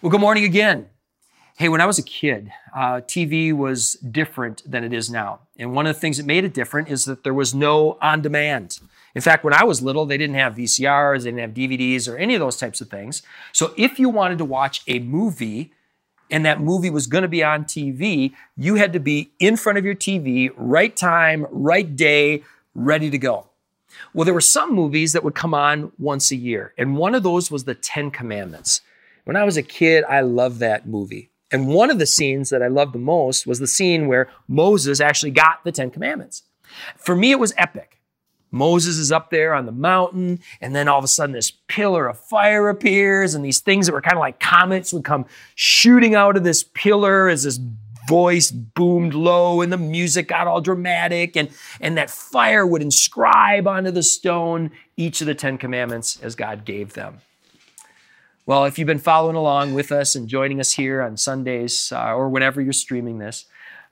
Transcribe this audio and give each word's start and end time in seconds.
Well, 0.00 0.10
good 0.12 0.20
morning 0.20 0.44
again. 0.44 0.86
Hey, 1.56 1.68
when 1.68 1.80
I 1.80 1.86
was 1.86 1.98
a 1.98 2.04
kid, 2.04 2.52
uh, 2.72 3.00
TV 3.00 3.52
was 3.52 3.94
different 3.94 4.62
than 4.64 4.84
it 4.84 4.92
is 4.92 5.10
now. 5.10 5.40
And 5.56 5.72
one 5.72 5.88
of 5.88 5.96
the 5.96 6.00
things 6.00 6.18
that 6.18 6.26
made 6.26 6.44
it 6.44 6.54
different 6.54 6.88
is 6.88 7.04
that 7.06 7.24
there 7.24 7.34
was 7.34 7.52
no 7.52 7.98
on 8.00 8.22
demand. 8.22 8.78
In 9.16 9.22
fact, 9.22 9.42
when 9.42 9.52
I 9.52 9.64
was 9.64 9.82
little, 9.82 10.06
they 10.06 10.16
didn't 10.16 10.36
have 10.36 10.54
VCRs, 10.54 11.24
they 11.24 11.32
didn't 11.32 11.40
have 11.40 11.50
DVDs 11.50 12.08
or 12.08 12.16
any 12.16 12.36
of 12.36 12.40
those 12.40 12.56
types 12.56 12.80
of 12.80 12.88
things. 12.88 13.24
So 13.52 13.74
if 13.76 13.98
you 13.98 14.08
wanted 14.08 14.38
to 14.38 14.44
watch 14.44 14.82
a 14.86 15.00
movie 15.00 15.72
and 16.30 16.46
that 16.46 16.60
movie 16.60 16.90
was 16.90 17.08
going 17.08 17.22
to 17.22 17.28
be 17.28 17.42
on 17.42 17.64
TV, 17.64 18.34
you 18.56 18.76
had 18.76 18.92
to 18.92 19.00
be 19.00 19.32
in 19.40 19.56
front 19.56 19.78
of 19.78 19.84
your 19.84 19.96
TV, 19.96 20.52
right 20.56 20.94
time, 20.94 21.44
right 21.50 21.96
day, 21.96 22.44
ready 22.72 23.10
to 23.10 23.18
go. 23.18 23.48
Well, 24.14 24.24
there 24.24 24.34
were 24.34 24.40
some 24.40 24.72
movies 24.72 25.12
that 25.12 25.24
would 25.24 25.34
come 25.34 25.54
on 25.54 25.90
once 25.98 26.30
a 26.30 26.36
year, 26.36 26.72
and 26.78 26.96
one 26.96 27.16
of 27.16 27.24
those 27.24 27.50
was 27.50 27.64
the 27.64 27.74
Ten 27.74 28.12
Commandments. 28.12 28.82
When 29.28 29.36
I 29.36 29.44
was 29.44 29.58
a 29.58 29.62
kid, 29.62 30.04
I 30.08 30.22
loved 30.22 30.58
that 30.60 30.88
movie. 30.88 31.28
And 31.52 31.68
one 31.68 31.90
of 31.90 31.98
the 31.98 32.06
scenes 32.06 32.48
that 32.48 32.62
I 32.62 32.68
loved 32.68 32.94
the 32.94 32.98
most 32.98 33.46
was 33.46 33.58
the 33.58 33.66
scene 33.66 34.08
where 34.08 34.30
Moses 34.48 35.02
actually 35.02 35.32
got 35.32 35.62
the 35.64 35.70
Ten 35.70 35.90
Commandments. 35.90 36.44
For 36.96 37.14
me, 37.14 37.30
it 37.32 37.38
was 37.38 37.52
epic. 37.58 38.00
Moses 38.50 38.96
is 38.96 39.12
up 39.12 39.28
there 39.28 39.52
on 39.52 39.66
the 39.66 39.72
mountain, 39.72 40.40
and 40.62 40.74
then 40.74 40.88
all 40.88 40.96
of 40.96 41.04
a 41.04 41.08
sudden 41.08 41.34
this 41.34 41.50
pillar 41.50 42.08
of 42.08 42.18
fire 42.18 42.70
appears, 42.70 43.34
and 43.34 43.44
these 43.44 43.60
things 43.60 43.84
that 43.84 43.92
were 43.92 44.00
kind 44.00 44.16
of 44.16 44.20
like 44.20 44.40
comets 44.40 44.94
would 44.94 45.04
come 45.04 45.26
shooting 45.54 46.14
out 46.14 46.38
of 46.38 46.42
this 46.42 46.64
pillar 46.64 47.28
as 47.28 47.42
this 47.42 47.60
voice 48.08 48.50
boomed 48.50 49.12
low 49.12 49.60
and 49.60 49.70
the 49.70 49.76
music 49.76 50.28
got 50.28 50.46
all 50.46 50.62
dramatic, 50.62 51.36
and, 51.36 51.50
and 51.82 51.98
that 51.98 52.08
fire 52.08 52.66
would 52.66 52.80
inscribe 52.80 53.68
onto 53.68 53.90
the 53.90 54.02
stone 54.02 54.70
each 54.96 55.20
of 55.20 55.26
the 55.26 55.34
Ten 55.34 55.58
Commandments 55.58 56.18
as 56.22 56.34
God 56.34 56.64
gave 56.64 56.94
them. 56.94 57.20
Well, 58.48 58.64
if 58.64 58.78
you've 58.78 58.86
been 58.86 58.98
following 58.98 59.36
along 59.36 59.74
with 59.74 59.92
us 59.92 60.14
and 60.14 60.26
joining 60.26 60.58
us 60.58 60.72
here 60.72 61.02
on 61.02 61.18
Sundays 61.18 61.92
uh, 61.92 62.14
or 62.14 62.30
whenever 62.30 62.62
you're 62.62 62.72
streaming 62.72 63.18
this, 63.18 63.44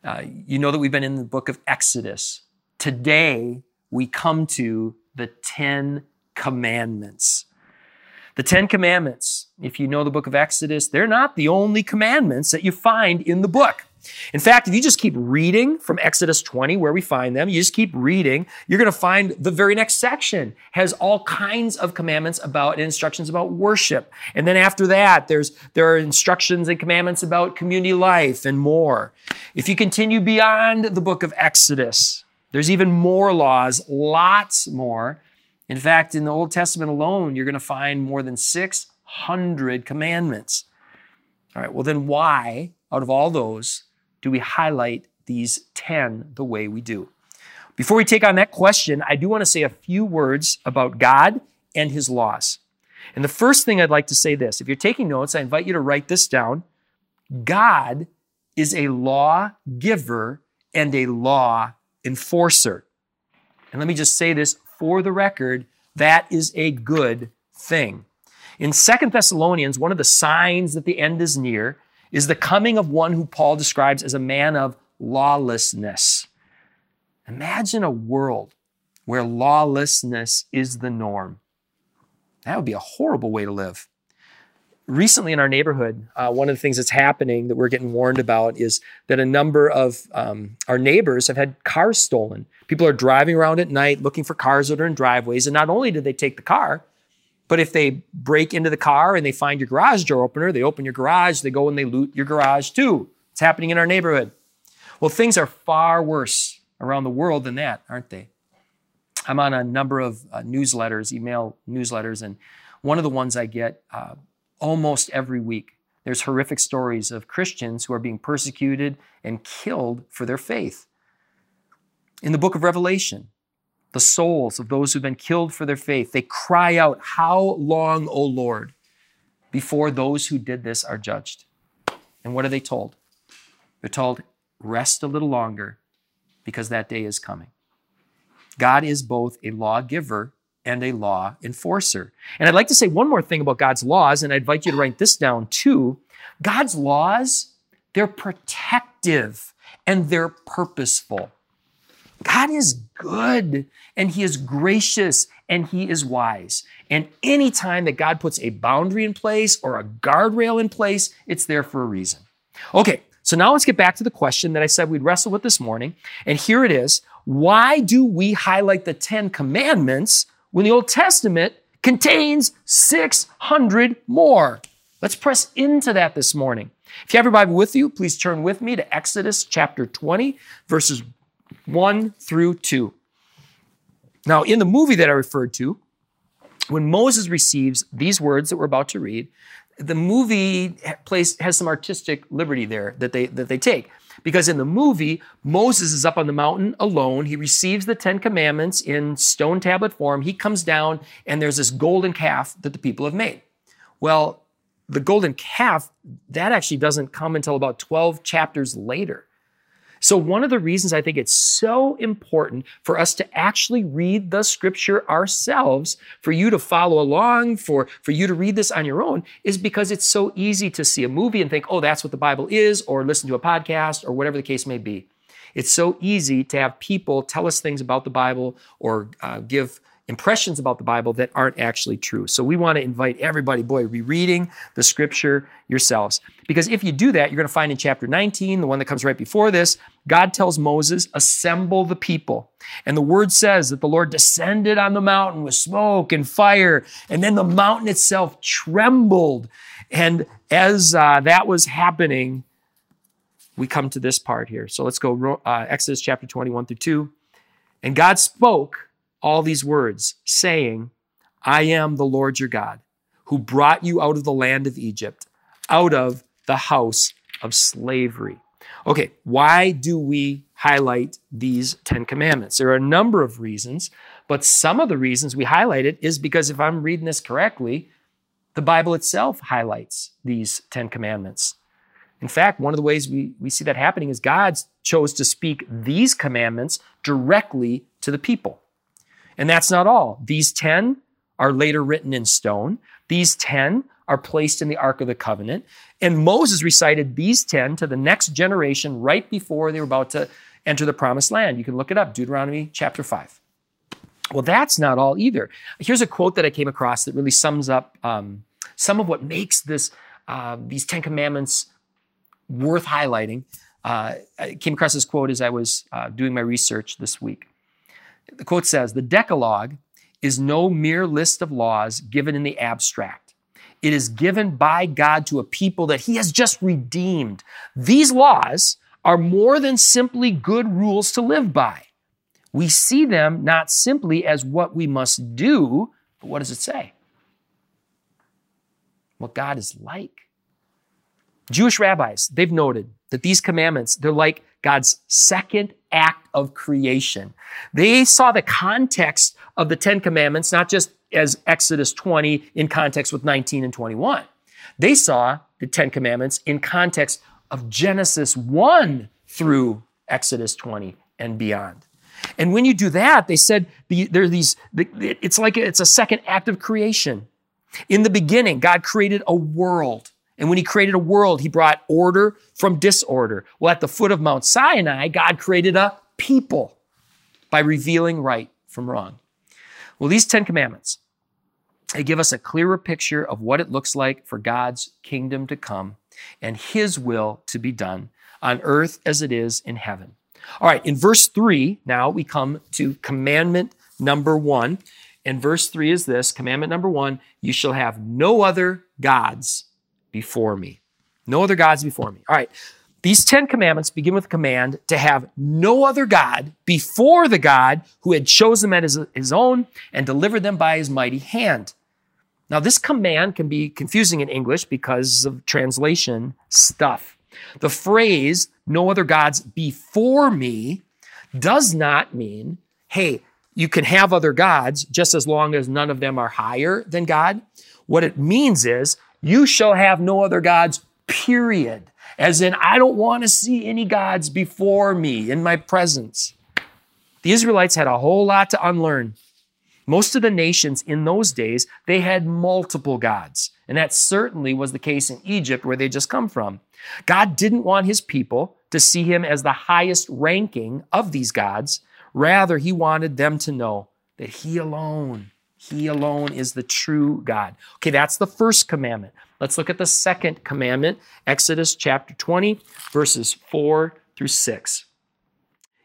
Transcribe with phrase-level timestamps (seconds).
[0.02, 2.40] uh, you know that we've been in the book of Exodus.
[2.78, 6.04] Today, we come to the Ten
[6.34, 7.44] Commandments.
[8.36, 12.50] The Ten Commandments, if you know the book of Exodus, they're not the only commandments
[12.52, 13.84] that you find in the book.
[14.32, 17.60] In fact, if you just keep reading from Exodus 20, where we find them, you
[17.60, 21.94] just keep reading, you're going to find the very next section has all kinds of
[21.94, 24.12] commandments about and instructions about worship.
[24.34, 29.12] And then after that, there's there are instructions and commandments about community life and more.
[29.54, 35.22] If you continue beyond the book of Exodus, there's even more laws, lots more.
[35.68, 40.64] In fact, in the Old Testament alone, you're going to find more than 600 commandments.
[41.54, 43.84] All right, well, then why, out of all those,
[44.26, 47.08] do we highlight these 10 the way we do?
[47.76, 50.98] Before we take on that question, I do want to say a few words about
[50.98, 51.40] God
[51.76, 52.58] and his laws.
[53.14, 55.64] And the first thing I'd like to say this if you're taking notes, I invite
[55.64, 56.64] you to write this down.
[57.44, 58.08] God
[58.56, 60.42] is a law giver
[60.74, 62.84] and a law enforcer.
[63.70, 68.06] And let me just say this for the record that is a good thing.
[68.58, 71.78] In Second Thessalonians, one of the signs that the end is near
[72.16, 76.26] is the coming of one who Paul describes as a man of lawlessness.
[77.28, 78.54] Imagine a world
[79.04, 81.40] where lawlessness is the norm.
[82.44, 83.88] That would be a horrible way to live
[84.86, 88.18] recently in our neighborhood, uh, one of the things that's happening that we're getting warned
[88.18, 92.46] about is that a number of um, our neighbors have had cars stolen.
[92.66, 95.46] People are driving around at night looking for cars that are in driveways.
[95.46, 96.84] And not only do they take the car,
[97.48, 100.62] but if they break into the car and they find your garage door opener, they
[100.62, 103.08] open your garage, they go and they loot your garage too.
[103.32, 104.32] It's happening in our neighborhood.
[105.00, 108.28] Well, things are far worse around the world than that, aren't they?
[109.28, 112.36] I'm on a number of uh, newsletters, email newsletters, and
[112.82, 114.14] one of the ones I get uh,
[114.58, 115.72] almost every week.
[116.04, 120.86] There's horrific stories of Christians who are being persecuted and killed for their faith.
[122.22, 123.28] In the book of Revelation,
[123.96, 128.06] the souls of those who've been killed for their faith, they cry out, How long,
[128.08, 128.74] O Lord,
[129.50, 131.46] before those who did this are judged?
[132.22, 132.94] And what are they told?
[133.80, 134.22] They're told,
[134.60, 135.78] Rest a little longer
[136.44, 137.46] because that day is coming.
[138.58, 142.12] God is both a lawgiver and a law enforcer.
[142.38, 144.72] And I'd like to say one more thing about God's laws, and I invite you
[144.72, 146.00] to write this down too.
[146.42, 147.54] God's laws,
[147.94, 149.54] they're protective
[149.86, 151.30] and they're purposeful.
[152.22, 153.66] God is good
[153.96, 156.64] and He is gracious and He is wise.
[156.90, 161.46] And anytime that God puts a boundary in place or a guardrail in place, it's
[161.46, 162.20] there for a reason.
[162.74, 165.42] Okay, so now let's get back to the question that I said we'd wrestle with
[165.42, 165.94] this morning.
[166.24, 171.54] And here it is Why do we highlight the Ten Commandments when the Old Testament
[171.86, 174.60] contains 600 more.
[175.00, 176.72] Let's press into that this morning.
[177.04, 180.36] If you have your Bible with you, please turn with me to Exodus chapter 20,
[180.66, 181.04] verses
[181.66, 182.92] 1 through 2.
[184.26, 185.78] Now, in the movie that I referred to,
[186.68, 189.28] when Moses receives these words that we're about to read,
[189.78, 193.90] the movie place has some artistic liberty there that they that they take.
[194.22, 197.26] Because in the movie, Moses is up on the mountain alone.
[197.26, 200.22] He receives the Ten Commandments in stone tablet form.
[200.22, 203.42] He comes down, and there's this golden calf that the people have made.
[204.00, 204.42] Well,
[204.88, 205.92] the golden calf,
[206.30, 209.25] that actually doesn't come until about 12 chapters later.
[210.00, 214.30] So, one of the reasons I think it's so important for us to actually read
[214.30, 218.84] the scripture ourselves, for you to follow along, for, for you to read this on
[218.84, 222.04] your own, is because it's so easy to see a movie and think, oh, that's
[222.04, 225.06] what the Bible is, or listen to a podcast, or whatever the case may be.
[225.54, 229.80] It's so easy to have people tell us things about the Bible or uh, give
[230.08, 232.26] impressions about the Bible that aren't actually true.
[232.28, 236.20] So we want to invite everybody, boy, rereading the scripture yourselves.
[236.46, 238.84] Because if you do that, you're going to find in chapter 19, the one that
[238.84, 242.50] comes right before this, God tells Moses, assemble the people.
[242.84, 246.84] And the word says that the Lord descended on the mountain with smoke and fire,
[247.08, 249.48] and then the mountain itself trembled.
[249.90, 252.44] And as uh, that was happening,
[253.56, 254.68] we come to this part here.
[254.68, 257.12] So let's go uh, Exodus chapter 21 through 2.
[257.82, 258.85] And God spoke
[259.26, 260.88] all these words, saying,
[261.42, 262.78] I am the Lord your God,
[263.24, 265.26] who brought you out of the land of Egypt,
[265.68, 267.12] out of the house
[267.42, 268.38] of slavery.
[268.86, 272.58] Okay, why do we highlight these 10 commandments?
[272.58, 273.90] There are a number of reasons,
[274.28, 277.90] but some of the reasons we highlight it is because if I'm reading this correctly,
[278.54, 281.56] the Bible itself highlights these 10 commandments.
[282.20, 285.24] In fact, one of the ways we, we see that happening is God chose to
[285.24, 288.62] speak these commandments directly to the people.
[289.38, 290.20] And that's not all.
[290.24, 290.96] These 10
[291.38, 292.78] are later written in stone.
[293.08, 295.64] These 10 are placed in the Ark of the Covenant.
[296.00, 300.28] And Moses recited these 10 to the next generation right before they were about to
[300.64, 301.58] enter the promised land.
[301.58, 303.40] You can look it up, Deuteronomy chapter 5.
[304.32, 305.50] Well, that's not all either.
[305.78, 308.44] Here's a quote that I came across that really sums up um,
[308.74, 309.90] some of what makes this
[310.28, 311.66] uh, these Ten Commandments
[312.48, 313.44] worth highlighting.
[313.84, 317.46] Uh, I came across this quote as I was uh, doing my research this week.
[318.32, 319.76] The quote says The Decalogue
[320.22, 323.34] is no mere list of laws given in the abstract.
[323.82, 327.44] It is given by God to a people that He has just redeemed.
[327.74, 331.82] These laws are more than simply good rules to live by.
[332.52, 336.94] We see them not simply as what we must do, but what does it say?
[339.18, 340.12] What God is like.
[341.50, 347.34] Jewish rabbis, they've noted that these commandments, they're like God's second act of creation.
[347.74, 353.12] They saw the context of the Ten Commandments, not just as Exodus 20 in context
[353.12, 354.24] with 19 and 21.
[354.78, 361.86] They saw the Ten Commandments in context of Genesis 1 through Exodus 20 and beyond.
[362.38, 366.20] And when you do that, they said there are these, it's like it's a second
[366.26, 367.26] act of creation.
[367.88, 370.12] In the beginning, God created a world.
[370.38, 373.44] And when he created a world, he brought order from disorder.
[373.58, 376.76] Well, at the foot of Mount Sinai, God created a people
[377.50, 379.18] by revealing right from wrong.
[379.98, 380.98] Well, these 10 commandments,
[381.94, 385.56] they give us a clearer picture of what it looks like for God's kingdom to
[385.56, 385.96] come
[386.42, 388.10] and his will to be done
[388.42, 390.16] on earth as it is in heaven.
[390.60, 394.78] All right, in verse 3, now we come to commandment number 1.
[395.24, 399.64] And verse 3 is this commandment number 1 you shall have no other gods
[400.16, 400.80] before me.
[401.26, 402.22] No other gods before me.
[402.26, 402.50] All right.
[403.02, 407.82] These 10 commandments begin with a command to have no other God before the God
[408.00, 411.74] who had chosen them as his own and delivered them by his mighty hand.
[412.48, 417.18] Now, this command can be confusing in English because of translation stuff.
[417.60, 420.80] The phrase, no other gods before me,
[421.38, 422.56] does not mean,
[422.88, 423.20] hey,
[423.54, 427.04] you can have other gods just as long as none of them are higher than
[427.04, 427.42] God.
[427.86, 431.90] What it means is you shall have no other gods, period.
[432.18, 436.34] As in, I don't want to see any gods before me in my presence.
[437.22, 439.14] The Israelites had a whole lot to unlearn.
[439.86, 443.50] Most of the nations in those days, they had multiple gods.
[443.68, 446.60] And that certainly was the case in Egypt, where they just come from.
[447.04, 451.80] God didn't want his people to see him as the highest ranking of these gods.
[452.14, 453.88] Rather, he wanted them to know
[454.18, 455.30] that he alone
[455.70, 457.56] he alone is the true God.
[457.76, 459.14] Okay, that's the first commandment.
[459.40, 462.60] Let's look at the second commandment, Exodus chapter 20,
[462.92, 464.84] verses 4 through 6.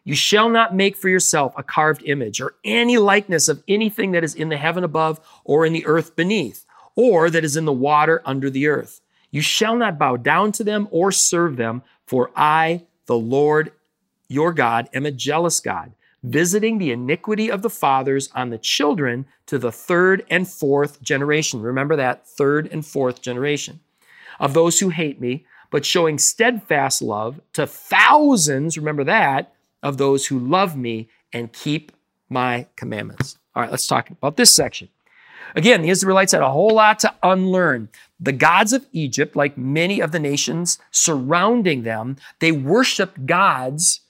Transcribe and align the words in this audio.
You 0.04 0.16
shall 0.16 0.50
not 0.50 0.76
make 0.76 0.96
for 0.96 1.10
yourself 1.10 1.54
a 1.58 1.64
carved 1.64 2.04
image 2.06 2.42
or 2.42 2.56
any 2.64 2.98
likeness 2.98 3.48
of 3.48 3.64
anything 3.68 4.12
that 4.12 4.24
is 4.24 4.34
in 4.34 4.50
the 4.50 4.58
heaven 4.58 4.84
above 4.84 5.20
or 5.44 5.66
in 5.66 5.74
the 5.74 5.86
earth 5.86 6.16
beneath 6.16 6.66
or 6.96 7.30
that 7.30 7.44
is 7.44 7.56
in 7.56 7.66
the 7.66 7.74
water 7.74 8.22
under 8.26 8.50
the 8.50 8.68
earth. 8.68 9.02
You 9.30 9.42
shall 9.42 9.76
not 9.76 10.00
bow 10.00 10.18
down 10.18 10.52
to 10.54 10.64
them 10.64 10.88
or 10.92 11.12
serve 11.12 11.56
them, 11.56 11.84
for 12.06 12.32
I, 12.36 12.84
the 13.06 13.18
Lord 13.18 13.72
your 14.28 14.54
God, 14.54 14.90
am 14.94 15.06
a 15.06 15.12
jealous 15.12 15.60
God 15.60 15.94
visiting 16.24 16.78
the 16.78 16.92
iniquity 16.92 17.50
of 17.50 17.62
the 17.62 17.70
fathers 17.70 18.30
on 18.36 18.50
the 18.50 18.58
children 18.58 19.26
to 19.48 19.58
the 19.58 19.72
third 19.72 20.26
and 20.30 20.48
fourth 20.48 21.02
generation. 21.02 21.62
Remember 21.62 21.96
that 21.96 22.28
third 22.28 22.70
and 22.72 22.86
fourth 22.86 23.22
generation 23.22 23.80
of 24.40 24.54
those 24.54 24.80
who 24.80 24.90
hate 24.90 25.20
me, 25.22 25.46
but 25.70 25.86
showing 25.86 26.18
steadfast 26.18 27.02
love 27.02 27.40
to 27.54 27.66
thousands, 27.66 28.78
remember 28.78 29.04
that, 29.04 29.54
of 29.82 29.98
those 29.98 30.28
who 30.28 30.38
love 30.38 30.76
me 30.76 31.10
and 31.34 31.54
keep 31.54 31.92
my 32.30 32.68
commandments. 32.76 33.38
All 33.56 33.64
right, 33.64 33.72
let's 33.72 33.88
talk 33.88 34.10
about 34.10 34.38
this 34.38 34.54
section. 34.54 34.90
Again, 35.56 35.82
the 35.82 35.90
Israelites 35.90 36.32
had 36.32 36.42
a 36.42 36.52
whole 36.52 36.76
lot 36.76 37.00
to 37.00 37.14
unlearn. 37.24 37.90
The 38.20 38.32
gods 38.32 38.74
of 38.74 38.86
Egypt, 38.92 39.36
like 39.36 39.58
many 39.58 40.00
of 40.00 40.12
the 40.12 40.20
nations 40.20 40.80
surrounding 40.92 41.84
them, 41.84 42.18
they 42.40 42.52
worshiped 42.52 43.26
gods 43.26 44.01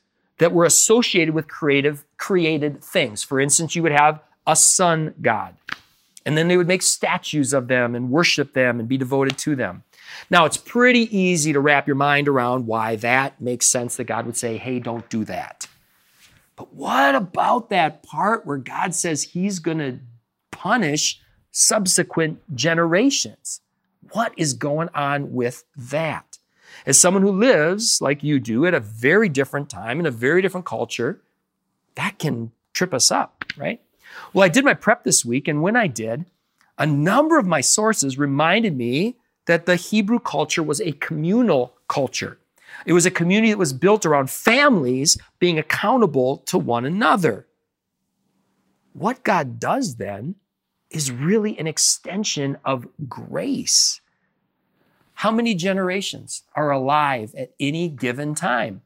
that 0.42 0.52
were 0.52 0.66
associated 0.66 1.36
with 1.36 1.48
creative, 1.48 2.04
created 2.18 2.84
things. 2.84 3.22
For 3.22 3.40
instance, 3.40 3.76
you 3.76 3.84
would 3.84 3.92
have 3.92 4.20
a 4.48 4.56
sun 4.56 5.14
god, 5.22 5.56
and 6.26 6.36
then 6.36 6.48
they 6.48 6.58
would 6.58 6.68
make 6.68 6.82
statues 6.82 7.54
of 7.54 7.68
them 7.68 7.94
and 7.94 8.10
worship 8.10 8.54
them 8.54 8.80
and 8.80 8.90
be 8.90 8.98
devoted 8.98 9.38
to 9.38 9.56
them. 9.56 9.84
Now, 10.32 10.46
it's 10.46 10.58
pretty 10.58 11.16
easy 11.16 11.54
to 11.54 11.60
wrap 11.60 11.86
your 11.86 11.96
mind 11.96 12.28
around 12.28 12.66
why 12.66 12.96
that 12.98 13.40
makes 13.40 13.68
sense 13.68 13.98
that 13.98 14.06
God 14.06 14.26
would 14.26 14.36
say, 14.36 14.58
hey, 14.58 14.80
don't 14.80 15.08
do 15.12 15.24
that. 15.26 15.68
But 16.56 16.74
what 16.74 17.14
about 17.14 17.70
that 17.70 18.02
part 18.02 18.44
where 18.44 18.58
God 18.58 18.96
says 18.96 19.22
he's 19.22 19.60
going 19.60 19.78
to 19.78 20.00
punish 20.50 21.22
subsequent 21.52 22.40
generations? 22.56 23.62
What 24.12 24.34
is 24.38 24.56
going 24.56 24.90
on 24.96 25.34
with 25.34 25.66
that? 25.78 26.40
As 26.86 27.00
someone 27.00 27.24
who 27.24 27.32
lives 27.32 28.00
like 28.02 28.24
you 28.24 28.40
do 28.40 28.66
at 28.66 28.74
a 28.74 28.80
very 28.80 29.30
different 29.30 29.70
time 29.70 30.00
in 30.00 30.06
a 30.06 30.12
very 30.12 30.42
different 30.42 30.66
culture, 30.66 31.22
that 31.96 32.20
can 32.20 32.52
trip 32.74 32.94
us 32.94 33.12
up, 33.12 33.46
right? 33.58 33.82
Well, 34.34 34.44
I 34.44 34.50
did 34.50 34.66
my 34.66 34.74
prep 34.74 35.04
this 35.04 35.24
week, 35.24 35.48
and 35.48 35.62
when 35.62 35.76
I 35.76 35.88
did, 35.88 36.26
a 36.78 36.86
number 36.86 37.38
of 37.38 37.46
my 37.46 37.62
sources 37.62 38.18
reminded 38.18 38.76
me 38.76 39.18
that 39.46 39.66
the 39.66 39.76
Hebrew 39.76 40.20
culture 40.20 40.64
was 40.64 40.82
a 40.82 40.94
communal 40.94 41.76
culture. 41.88 42.38
It 42.86 42.94
was 42.94 43.06
a 43.06 43.12
community 43.12 43.52
that 43.52 43.58
was 43.58 43.74
built 43.74 44.06
around 44.06 44.30
families 44.30 45.18
being 45.40 45.60
accountable 45.60 46.38
to 46.48 46.58
one 46.58 46.86
another. 46.86 47.48
What 48.94 49.24
God 49.24 49.60
does 49.60 49.96
then 49.96 50.36
is 50.90 51.12
really 51.12 51.58
an 51.58 51.68
extension 51.68 52.58
of 52.66 52.88
grace. 53.08 54.02
How 55.16 55.32
many 55.32 55.54
generations 55.54 56.44
are 56.56 56.72
alive 56.72 57.34
at 57.38 57.54
any 57.60 57.90
given 57.90 58.34
time? 58.36 58.82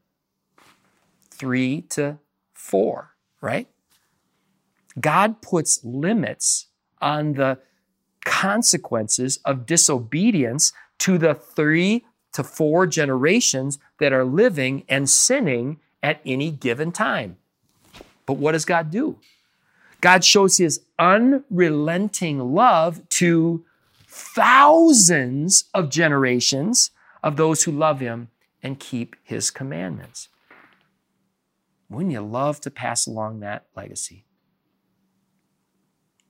Three 1.32 1.82
to 1.90 2.20
four, 2.54 3.12
right? 3.42 3.68
God 5.00 5.42
puts 5.42 5.84
limits 5.84 6.68
on 7.02 7.34
the 7.34 7.60
consequences 8.24 9.40
of 9.46 9.66
disobedience 9.66 10.74
to 11.00 11.18
the 11.18 11.36
three 11.36 12.06
to 12.34 12.44
four 12.44 12.88
generations 12.88 13.80
that 14.00 14.12
are 14.12 14.26
living 14.26 14.84
and 14.90 15.10
sinning 15.10 15.80
at 16.04 16.20
any 16.26 16.52
given 16.52 16.92
time. 16.92 17.38
But 18.26 18.34
what 18.34 18.54
does 18.54 18.66
God 18.66 18.92
do? 18.92 19.20
God 20.02 20.24
shows 20.24 20.58
his 20.58 20.82
unrelenting 21.00 22.54
love 22.54 23.08
to 23.10 23.66
thousands 24.16 25.66
of 25.74 25.90
generations 25.90 26.92
of 27.22 27.36
those 27.36 27.64
who 27.64 27.72
love 27.72 28.00
him 28.00 28.30
and 28.64 28.80
keep 28.80 29.16
his 29.24 29.52
commandments. 29.52 30.30
Wouldn't 31.90 32.14
you 32.14 32.22
love 32.22 32.62
to 32.62 32.72
pass 32.72 33.06
along 33.06 33.42
that 33.42 33.66
legacy? 33.76 34.24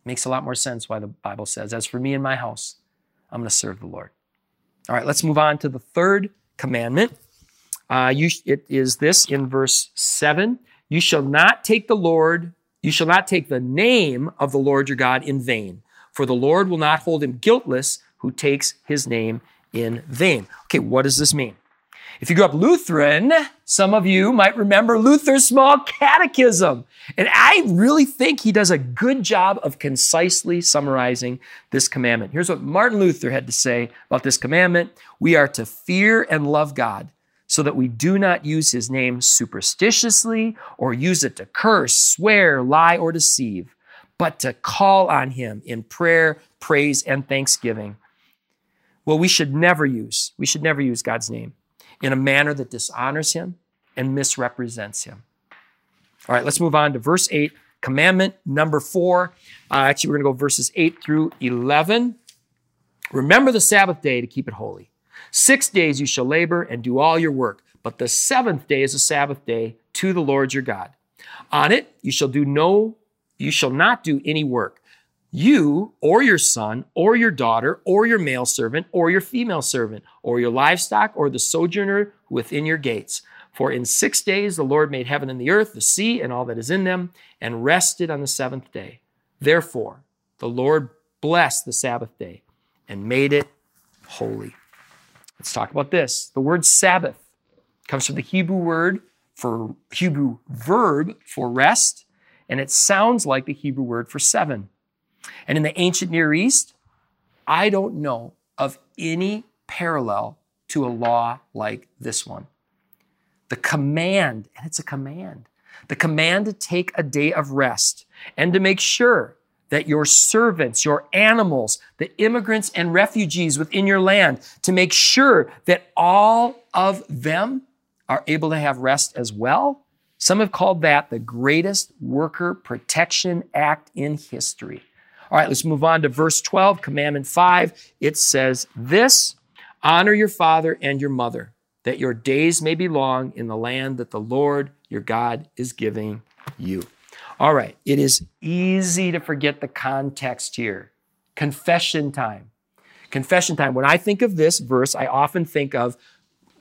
Makes 0.04 0.26
a 0.26 0.30
lot 0.30 0.44
more 0.44 0.56
sense 0.56 0.90
why 0.90 1.00
the 1.00 1.08
Bible 1.08 1.46
says, 1.46 1.74
As 1.74 1.86
for 1.86 2.00
me 2.00 2.14
and 2.14 2.24
my 2.24 2.36
house, 2.36 2.78
I'm 3.32 3.42
going 3.42 3.50
to 3.50 3.56
serve 3.56 3.80
the 3.80 3.88
Lord. 3.88 4.10
All 4.90 4.96
right, 4.96 5.06
let's 5.06 5.24
move 5.24 5.38
on 5.38 5.58
to 5.60 5.70
the 5.70 5.80
third 5.80 6.32
commandment. 6.58 7.14
Uh, 7.90 8.12
you, 8.16 8.30
it 8.46 8.66
is 8.68 8.98
this 8.98 9.26
in 9.26 9.48
verse 9.48 9.92
7 9.94 10.60
You 10.90 11.00
shall 11.00 11.22
not 11.22 11.64
take 11.64 11.88
the 11.88 11.96
Lord, 11.96 12.54
you 12.82 12.92
shall 12.92 13.08
not 13.08 13.28
take 13.28 13.48
the 13.48 13.60
name 13.60 14.32
of 14.40 14.52
the 14.52 14.58
Lord 14.58 14.90
your 14.90 14.96
God 14.96 15.24
in 15.24 15.40
vain, 15.40 15.84
for 16.16 16.26
the 16.26 16.34
Lord 16.34 16.70
will 16.70 16.78
not 16.78 17.02
hold 17.02 17.22
him 17.22 17.38
guiltless 17.40 18.00
who 18.20 18.32
takes 18.32 18.76
his 18.86 19.06
name 19.06 19.42
in 19.74 20.02
vain. 20.08 20.48
Okay, 20.64 20.80
what 20.80 21.02
does 21.02 21.18
this 21.18 21.34
mean? 21.34 21.56
If 22.22 22.30
you 22.30 22.36
grew 22.38 22.46
up 22.46 22.54
Lutheran, 22.54 23.34
some 23.66 23.94
of 23.94 24.06
you 24.06 24.32
might 24.32 24.56
remember 24.56 24.98
Luther's 24.98 25.46
small 25.46 25.80
catechism. 25.80 26.86
And 27.18 27.28
I 27.30 27.64
really 27.68 28.06
think 28.06 28.40
he 28.40 28.54
does 28.54 28.72
a 28.72 28.78
good 28.78 29.24
job 29.24 29.60
of 29.62 29.80
concisely 29.80 30.62
summarizing 30.62 31.42
this 31.72 31.90
commandment. 31.90 32.32
Here's 32.32 32.48
what 32.48 32.62
Martin 32.62 33.00
Luther 33.00 33.32
had 33.32 33.46
to 33.48 33.52
say 33.52 33.90
about 34.10 34.24
this 34.24 34.38
commandment 34.38 34.92
We 35.20 35.36
are 35.36 35.50
to 35.50 35.66
fear 35.66 36.26
and 36.30 36.50
love 36.50 36.74
God 36.74 37.10
so 37.48 37.62
that 37.62 37.76
we 37.76 37.90
do 37.90 38.18
not 38.18 38.46
use 38.46 38.72
his 38.72 38.90
name 38.90 39.20
superstitiously 39.20 40.56
or 40.78 40.94
use 40.94 41.26
it 41.26 41.36
to 41.36 41.46
curse, 41.46 42.00
swear, 42.00 42.64
lie, 42.64 42.98
or 42.98 43.12
deceive, 43.12 43.75
but 44.18 44.40
to 44.40 44.54
call 44.54 45.08
on 45.08 45.32
him 45.32 45.62
in 45.66 45.84
prayer, 45.84 46.40
praise, 46.60 47.04
and 47.04 47.28
thanksgiving. 47.28 47.98
Well, 49.06 49.20
we 49.20 49.28
should 49.28 49.54
never 49.54 49.86
use, 49.86 50.34
we 50.38 50.46
should 50.46 50.64
never 50.64 50.82
use 50.82 51.02
God's 51.02 51.30
name 51.30 51.54
in 52.02 52.14
a 52.14 52.18
manner 52.18 52.54
that 52.54 52.72
dishonors 52.72 53.34
him 53.34 53.56
and 53.96 54.16
misrepresents 54.16 55.04
him. 55.04 55.24
All 56.28 56.36
right, 56.36 56.44
let's 56.44 56.60
move 56.60 56.76
on 56.76 56.94
to 56.94 57.00
verse 57.00 57.28
8, 57.32 57.52
commandment 57.82 58.36
number 58.46 58.80
four. 58.80 59.34
Uh, 59.70 59.76
actually, 59.76 60.10
we're 60.10 60.18
going 60.18 60.26
to 60.26 60.32
go 60.32 60.38
verses 60.38 60.72
8 60.76 61.04
through 61.04 61.32
11. 61.40 62.16
Remember 63.12 63.52
the 63.52 63.62
Sabbath 63.62 64.02
day 64.02 64.22
to 64.22 64.28
keep 64.28 64.48
it 64.48 64.56
holy. 64.56 64.90
Six 65.32 65.70
days 65.70 66.00
you 66.00 66.08
shall 66.08 66.26
labor 66.26 66.64
and 66.64 66.84
do 66.84 66.98
all 66.98 67.20
your 67.20 67.32
work, 67.32 67.64
but 67.84 67.98
the 67.98 68.08
seventh 68.08 68.68
day 68.68 68.82
is 68.82 68.94
a 68.94 69.00
Sabbath 69.00 69.46
day 69.46 69.76
to 69.94 70.14
the 70.14 70.22
Lord 70.22 70.54
your 70.54 70.64
God. 70.64 70.92
On 71.52 71.72
it 71.72 71.96
you 72.02 72.12
shall 72.12 72.28
do 72.28 72.46
no, 72.46 72.98
you 73.38 73.52
shall 73.52 73.70
not 73.70 74.04
do 74.04 74.22
any 74.26 74.44
work 74.44 74.82
you 75.36 75.94
or 76.00 76.24
your 76.24 76.38
son 76.38 76.86
or 76.94 77.14
your 77.16 77.32
daughter 77.32 77.82
or 77.84 78.06
your 78.06 78.18
male 78.18 78.46
servant 78.46 78.88
or 78.94 79.12
your 79.12 79.20
female 79.20 79.62
servant 79.62 80.02
or 80.24 80.40
your 80.40 80.50
livestock 80.50 81.12
or 81.14 81.30
the 81.30 81.40
sojourner 81.40 82.14
within 82.30 82.66
your 82.66 82.78
gates. 82.78 83.22
For 83.52 83.70
in 83.70 83.84
six 83.84 84.22
days 84.22 84.56
the 84.56 84.64
Lord 84.64 84.92
made 84.92 85.08
heaven 85.08 85.30
and 85.30 85.40
the 85.40 85.50
earth, 85.50 85.74
the 85.74 85.82
sea, 85.82 86.22
and 86.22 86.32
all 86.32 86.46
that 86.46 86.58
is 86.58 86.70
in 86.70 86.86
them, 86.86 87.12
and 87.42 87.66
rested 87.66 88.10
on 88.10 88.22
the 88.22 88.28
seventh 88.28 88.72
day. 88.72 89.02
Therefore, 89.40 90.04
the 90.40 90.48
Lord 90.48 90.90
blessed 91.20 91.66
the 91.66 91.74
Sabbath 91.74 92.18
day 92.18 92.44
and 92.88 93.04
made 93.04 93.34
it 93.34 93.48
holy. 94.08 94.56
Let's 95.38 95.52
talk 95.52 95.72
about 95.72 95.92
this. 95.92 96.32
The 96.34 96.40
word 96.40 96.66
Sabbath 96.66 97.18
comes 97.90 98.06
from 98.06 98.16
the 98.16 98.22
Hebrew 98.22 98.58
word 98.58 99.02
for 99.36 99.76
Hebrew 99.92 100.38
verb 100.48 101.18
for 101.26 101.52
rest, 101.52 102.05
and 102.50 102.60
it 102.60 102.72
sounds 102.72 103.26
like 103.26 103.46
the 103.46 103.54
Hebrew 103.54 103.84
word 103.84 104.10
for 104.10 104.20
seven. 104.20 104.70
And 105.48 105.58
in 105.58 105.64
the 105.64 105.80
ancient 105.80 106.12
Near 106.12 106.34
East, 106.34 106.74
I 107.48 107.70
don't 107.70 107.96
know 107.96 108.34
of 108.58 108.80
any 108.98 109.44
parallel 109.68 110.38
to 110.70 110.86
a 110.86 110.90
law 110.90 111.40
like 111.54 111.88
this 112.00 112.26
one. 112.26 112.48
The 113.50 113.56
command, 113.56 114.50
and 114.58 114.66
it's 114.66 114.80
a 114.80 114.84
command, 114.84 115.48
the 115.88 115.96
command 115.96 116.46
to 116.46 116.54
take 116.54 116.92
a 116.96 117.04
day 117.04 117.34
of 117.34 117.52
rest 117.52 118.06
and 118.38 118.54
to 118.54 118.60
make 118.60 118.80
sure 118.80 119.36
that 119.70 119.88
your 119.88 120.06
servants, 120.06 120.86
your 120.86 121.08
animals, 121.14 121.80
the 121.98 122.16
immigrants 122.18 122.72
and 122.76 122.94
refugees 122.94 123.58
within 123.58 123.88
your 123.88 124.00
land, 124.00 124.40
to 124.62 124.72
make 124.72 124.94
sure 124.94 125.52
that 125.66 125.88
all 125.98 126.56
of 126.74 127.04
them 127.10 127.64
are 128.08 128.24
able 128.28 128.52
to 128.52 128.58
have 128.58 128.78
rest 128.78 129.16
as 129.18 129.34
well. 129.34 129.85
Some 130.26 130.40
have 130.40 130.52
called 130.52 130.82
that 130.82 131.12
the 131.12 131.20
greatest 131.20 131.92
worker 132.02 132.56
protection 132.56 133.44
act 133.54 133.92
in 133.94 134.18
history. 134.18 134.82
All 135.30 135.38
right, 135.38 135.48
let's 135.48 135.64
move 135.64 135.84
on 135.84 136.02
to 136.02 136.10
verse 136.10 136.42
12, 136.42 136.82
commandment 136.82 137.28
5. 137.28 137.94
It 138.00 138.18
says, 138.18 138.66
This 138.76 139.36
honor 139.84 140.14
your 140.14 140.28
father 140.28 140.80
and 140.82 141.00
your 141.00 141.12
mother, 141.12 141.54
that 141.84 142.00
your 142.00 142.16
days 142.16 142.60
may 142.60 142.74
be 142.74 142.88
long 142.88 143.34
in 143.36 143.46
the 143.46 143.56
land 143.56 143.98
that 143.98 144.10
the 144.10 144.20
Lord 144.20 144.72
your 144.90 145.02
God 145.02 145.48
is 145.58 145.74
giving 145.74 146.24
you. 146.58 146.82
All 147.40 147.54
right, 147.54 147.78
it 147.86 148.00
is 148.00 148.26
easy 148.42 149.12
to 149.12 149.20
forget 149.20 149.62
the 149.62 149.68
context 149.68 150.56
here. 150.56 150.92
Confession 151.36 152.12
time. 152.12 152.50
Confession 153.12 153.56
time. 153.56 153.76
When 153.76 153.86
I 153.86 153.98
think 153.98 154.24
of 154.24 154.38
this 154.38 154.58
verse, 154.58 154.96
I 154.96 155.06
often 155.06 155.46
think 155.46 155.76
of 155.76 155.96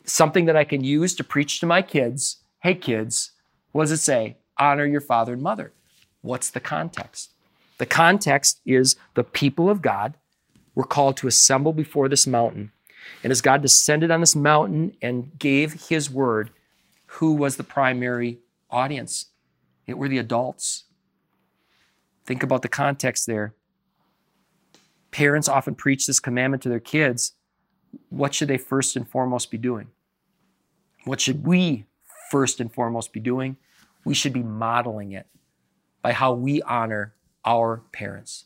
something 0.04 0.44
that 0.44 0.56
I 0.56 0.64
can 0.64 0.84
use 0.84 1.14
to 1.14 1.24
preach 1.24 1.60
to 1.60 1.66
my 1.66 1.80
kids. 1.80 2.42
Hey, 2.58 2.74
kids, 2.74 3.30
what 3.74 3.82
does 3.82 3.90
it 3.90 3.96
say? 3.96 4.36
Honor 4.56 4.86
your 4.86 5.00
father 5.00 5.32
and 5.32 5.42
mother. 5.42 5.72
What's 6.22 6.48
the 6.48 6.60
context? 6.60 7.32
The 7.78 7.86
context 7.86 8.60
is 8.64 8.94
the 9.14 9.24
people 9.24 9.68
of 9.68 9.82
God 9.82 10.14
were 10.76 10.84
called 10.84 11.16
to 11.16 11.26
assemble 11.26 11.72
before 11.72 12.08
this 12.08 12.24
mountain. 12.24 12.70
And 13.24 13.32
as 13.32 13.40
God 13.40 13.62
descended 13.62 14.12
on 14.12 14.20
this 14.20 14.36
mountain 14.36 14.96
and 15.02 15.36
gave 15.40 15.88
his 15.88 16.08
word, 16.08 16.50
who 17.06 17.34
was 17.34 17.56
the 17.56 17.64
primary 17.64 18.38
audience? 18.70 19.26
It 19.88 19.98
were 19.98 20.08
the 20.08 20.18
adults. 20.18 20.84
Think 22.24 22.44
about 22.44 22.62
the 22.62 22.68
context 22.68 23.26
there. 23.26 23.54
Parents 25.10 25.48
often 25.48 25.74
preach 25.74 26.06
this 26.06 26.20
commandment 26.20 26.62
to 26.62 26.68
their 26.68 26.78
kids. 26.78 27.32
What 28.08 28.34
should 28.34 28.48
they 28.48 28.56
first 28.56 28.94
and 28.94 29.08
foremost 29.08 29.50
be 29.50 29.58
doing? 29.58 29.88
What 31.02 31.20
should 31.20 31.44
we 31.44 31.86
first 32.30 32.60
and 32.60 32.72
foremost 32.72 33.12
be 33.12 33.18
doing? 33.18 33.56
We 34.04 34.14
should 34.14 34.32
be 34.32 34.42
modeling 34.42 35.12
it 35.12 35.26
by 36.02 36.12
how 36.12 36.32
we 36.34 36.62
honor 36.62 37.14
our 37.44 37.82
parents. 37.92 38.44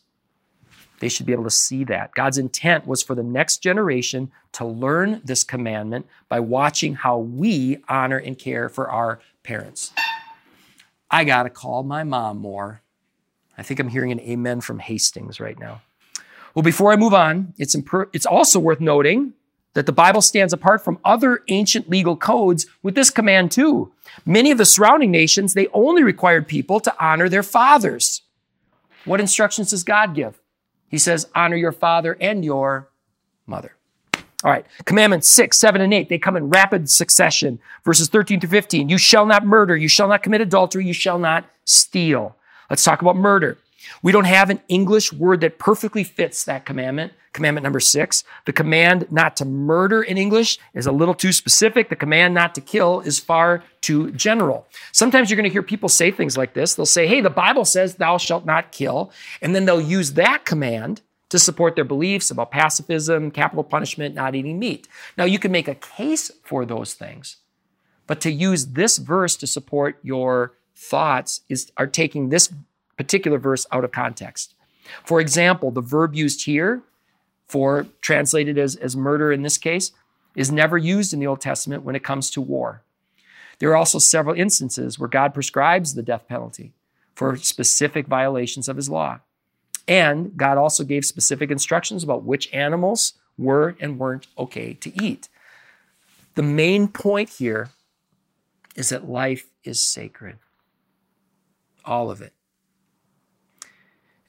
They 1.01 1.09
should 1.09 1.27
be 1.27 1.33
able 1.33 1.45
to 1.45 1.51
see 1.51 1.85
that. 1.85 2.15
God's 2.15 2.39
intent 2.39 2.87
was 2.87 3.03
for 3.03 3.15
the 3.15 3.23
next 3.23 3.59
generation 3.59 4.31
to 4.53 4.65
learn 4.65 5.21
this 5.25 5.45
commandment 5.45 6.07
by 6.29 6.41
watching 6.41 6.95
how 6.95 7.19
we 7.19 7.79
honor 7.89 8.19
and 8.19 8.39
care 8.39 8.69
for 8.69 8.91
our 8.91 9.21
parents. 9.43 9.93
I 11.11 11.25
got 11.25 11.45
to 11.45 11.51
call 11.51 11.83
my 11.83 12.05
mom 12.05 12.39
more. 12.39 12.83
I 13.57 13.63
think 13.63 13.81
I'm 13.81 13.89
hearing 13.89 14.13
an 14.13 14.21
amen 14.21 14.61
from 14.61 14.79
Hastings 14.79 15.41
right 15.41 15.59
now. 15.59 15.83
Well, 16.55 16.63
before 16.63 16.93
I 16.93 16.97
move 16.97 17.15
on, 17.15 17.55
it's, 17.59 17.77
it's 18.13 18.27
also 18.27 18.59
worth 18.59 18.81
noting 18.81 19.35
that 19.75 19.87
the 19.87 19.93
Bible 19.93 20.23
stands 20.23 20.53
apart 20.53 20.85
from 20.85 20.99
other 21.05 21.43
ancient 21.49 21.89
legal 21.89 22.17
codes 22.17 22.67
with 22.83 22.95
this 22.95 23.11
command 23.11 23.53
too. 23.53 23.93
Many 24.25 24.51
of 24.51 24.59
the 24.59 24.65
surrounding 24.65 25.11
nations, 25.11 25.55
they 25.55 25.69
only 25.69 26.03
required 26.03 26.49
people 26.49 26.81
to 26.81 26.95
honor 26.99 27.29
their 27.29 27.43
fathers. 27.43 28.23
What 29.05 29.21
instructions 29.21 29.71
does 29.71 29.85
God 29.85 30.15
give? 30.15 30.41
He 30.89 30.99
says, 30.99 31.29
honor 31.35 31.57
your 31.57 31.73
father 31.73 32.17
and 32.21 32.45
your 32.45 32.89
mother. 33.47 33.75
All 34.45 34.53
right, 34.53 34.65
commandments 34.85 35.29
six, 35.29 35.59
seven, 35.59 35.81
and 35.81 35.93
eight, 35.93 36.09
they 36.09 36.19
come 36.19 36.37
in 36.37 36.49
rapid 36.49 36.89
succession. 36.89 37.59
Verses 37.85 38.09
13 38.09 38.41
through 38.41 38.51
15. 38.51 38.89
You 38.89 38.97
shall 38.99 39.27
not 39.27 39.45
murder, 39.45 39.77
you 39.77 39.89
shall 39.89 40.09
not 40.09 40.23
commit 40.23 40.41
adultery, 40.41 40.87
you 40.87 40.93
shall 40.93 41.19
not 41.19 41.45
steal. 41.65 42.37
Let's 42.71 42.85
talk 42.85 43.03
about 43.03 43.17
murder. 43.17 43.59
We 44.03 44.13
don't 44.13 44.25
have 44.25 44.51
an 44.51 44.61
English 44.69 45.13
word 45.13 45.41
that 45.41 45.59
perfectly 45.59 46.05
fits 46.05 46.45
that 46.45 46.65
commandment. 46.65 47.13
Commandment 47.33 47.63
number 47.63 47.81
six. 47.81 48.25
The 48.47 48.53
command 48.53 49.07
not 49.11 49.37
to 49.37 49.45
murder 49.45 50.03
in 50.03 50.19
English 50.19 50.59
is 50.75 50.87
a 50.87 50.93
little 50.93 51.15
too 51.15 51.33
specific. 51.33 51.89
The 51.89 51.97
command 51.97 52.35
not 52.35 52.55
to 52.55 52.61
kill 52.61 53.01
is 53.01 53.19
far 53.19 53.63
too 53.81 54.11
general. 54.13 54.67
Sometimes 54.93 55.31
you're 55.31 55.37
going 55.37 55.49
to 55.49 55.53
hear 55.53 55.63
people 55.63 55.89
say 55.89 56.11
things 56.11 56.37
like 56.37 56.55
this. 56.55 56.75
They'll 56.75 56.87
say, 56.87 57.07
Hey, 57.07 57.21
the 57.21 57.31
Bible 57.31 57.65
says 57.65 57.95
thou 57.95 58.19
shalt 58.19 58.45
not 58.45 58.73
kill. 58.73 59.13
And 59.41 59.55
then 59.55 59.67
they'll 59.67 59.81
use 59.81 60.15
that 60.15 60.45
command 60.45 61.03
to 61.29 61.39
support 61.39 61.75
their 61.75 61.85
beliefs 61.85 62.31
about 62.31 62.51
pacifism, 62.51 63.31
capital 63.31 63.65
punishment, 63.65 64.15
not 64.15 64.35
eating 64.35 64.59
meat. 64.59 64.89
Now, 65.17 65.25
you 65.25 65.39
can 65.39 65.53
make 65.53 65.69
a 65.69 65.75
case 65.75 66.31
for 66.43 66.65
those 66.65 66.95
things, 66.95 67.37
but 68.07 68.21
to 68.23 68.31
use 68.31 68.69
this 68.69 68.99
verse 68.99 69.37
to 69.37 69.47
support 69.47 69.99
your 70.03 70.55
thoughts 70.75 71.43
is 71.49 71.71
are 71.77 71.87
taking 71.87 72.29
this 72.29 72.53
particular 72.99 73.39
verse 73.39 73.67
out 73.73 73.85
of 73.85 73.93
context. 73.93 74.55
For 75.05 75.21
example, 75.21 75.71
the 75.71 75.81
verb 75.81 76.15
used 76.15 76.45
here 76.45 76.83
for 77.47 77.87
translated 78.03 78.59
as, 78.59 78.77
as 78.77 78.95
murder 78.95 79.33
in 79.33 79.43
this 79.43 79.57
case 79.57 79.93
is 80.37 80.53
never 80.53 80.77
used 80.77 81.15
in 81.15 81.21
the 81.21 81.27
Old 81.27 81.41
Testament 81.41 81.83
when 81.83 81.97
it 81.97 82.05
comes 82.05 82.31
to 82.31 82.41
war. 82.43 82.83
There 83.59 83.71
are 83.71 83.77
also 83.77 83.99
several 83.99 84.35
instances 84.35 84.99
where 84.99 85.09
God 85.09 85.33
prescribes 85.35 85.95
the 85.95 86.03
death 86.03 86.29
penalty 86.29 86.75
for 87.15 87.37
specific 87.37 88.07
violations 88.07 88.69
of 88.69 88.77
his 88.77 88.89
law. 88.89 89.21
And 89.89 90.37
God 90.37 90.59
also 90.59 90.85
gave 90.85 91.05
specific 91.05 91.51
instructions 91.51 92.05
about 92.05 92.23
which 92.23 92.53
animals 92.53 93.15
were 93.39 93.75
and 93.81 93.99
weren't 93.99 94.27
okay 94.37 94.75
to 94.75 95.03
eat. 95.03 95.29
The 96.35 96.43
main 96.43 96.89
point 96.89 97.31
here 97.31 97.71
is 98.77 98.91
that 98.91 99.09
life 99.09 99.47
is 99.65 99.81
sacred. 99.81 100.39
All 101.85 102.11
of 102.11 102.21
it. 102.21 102.33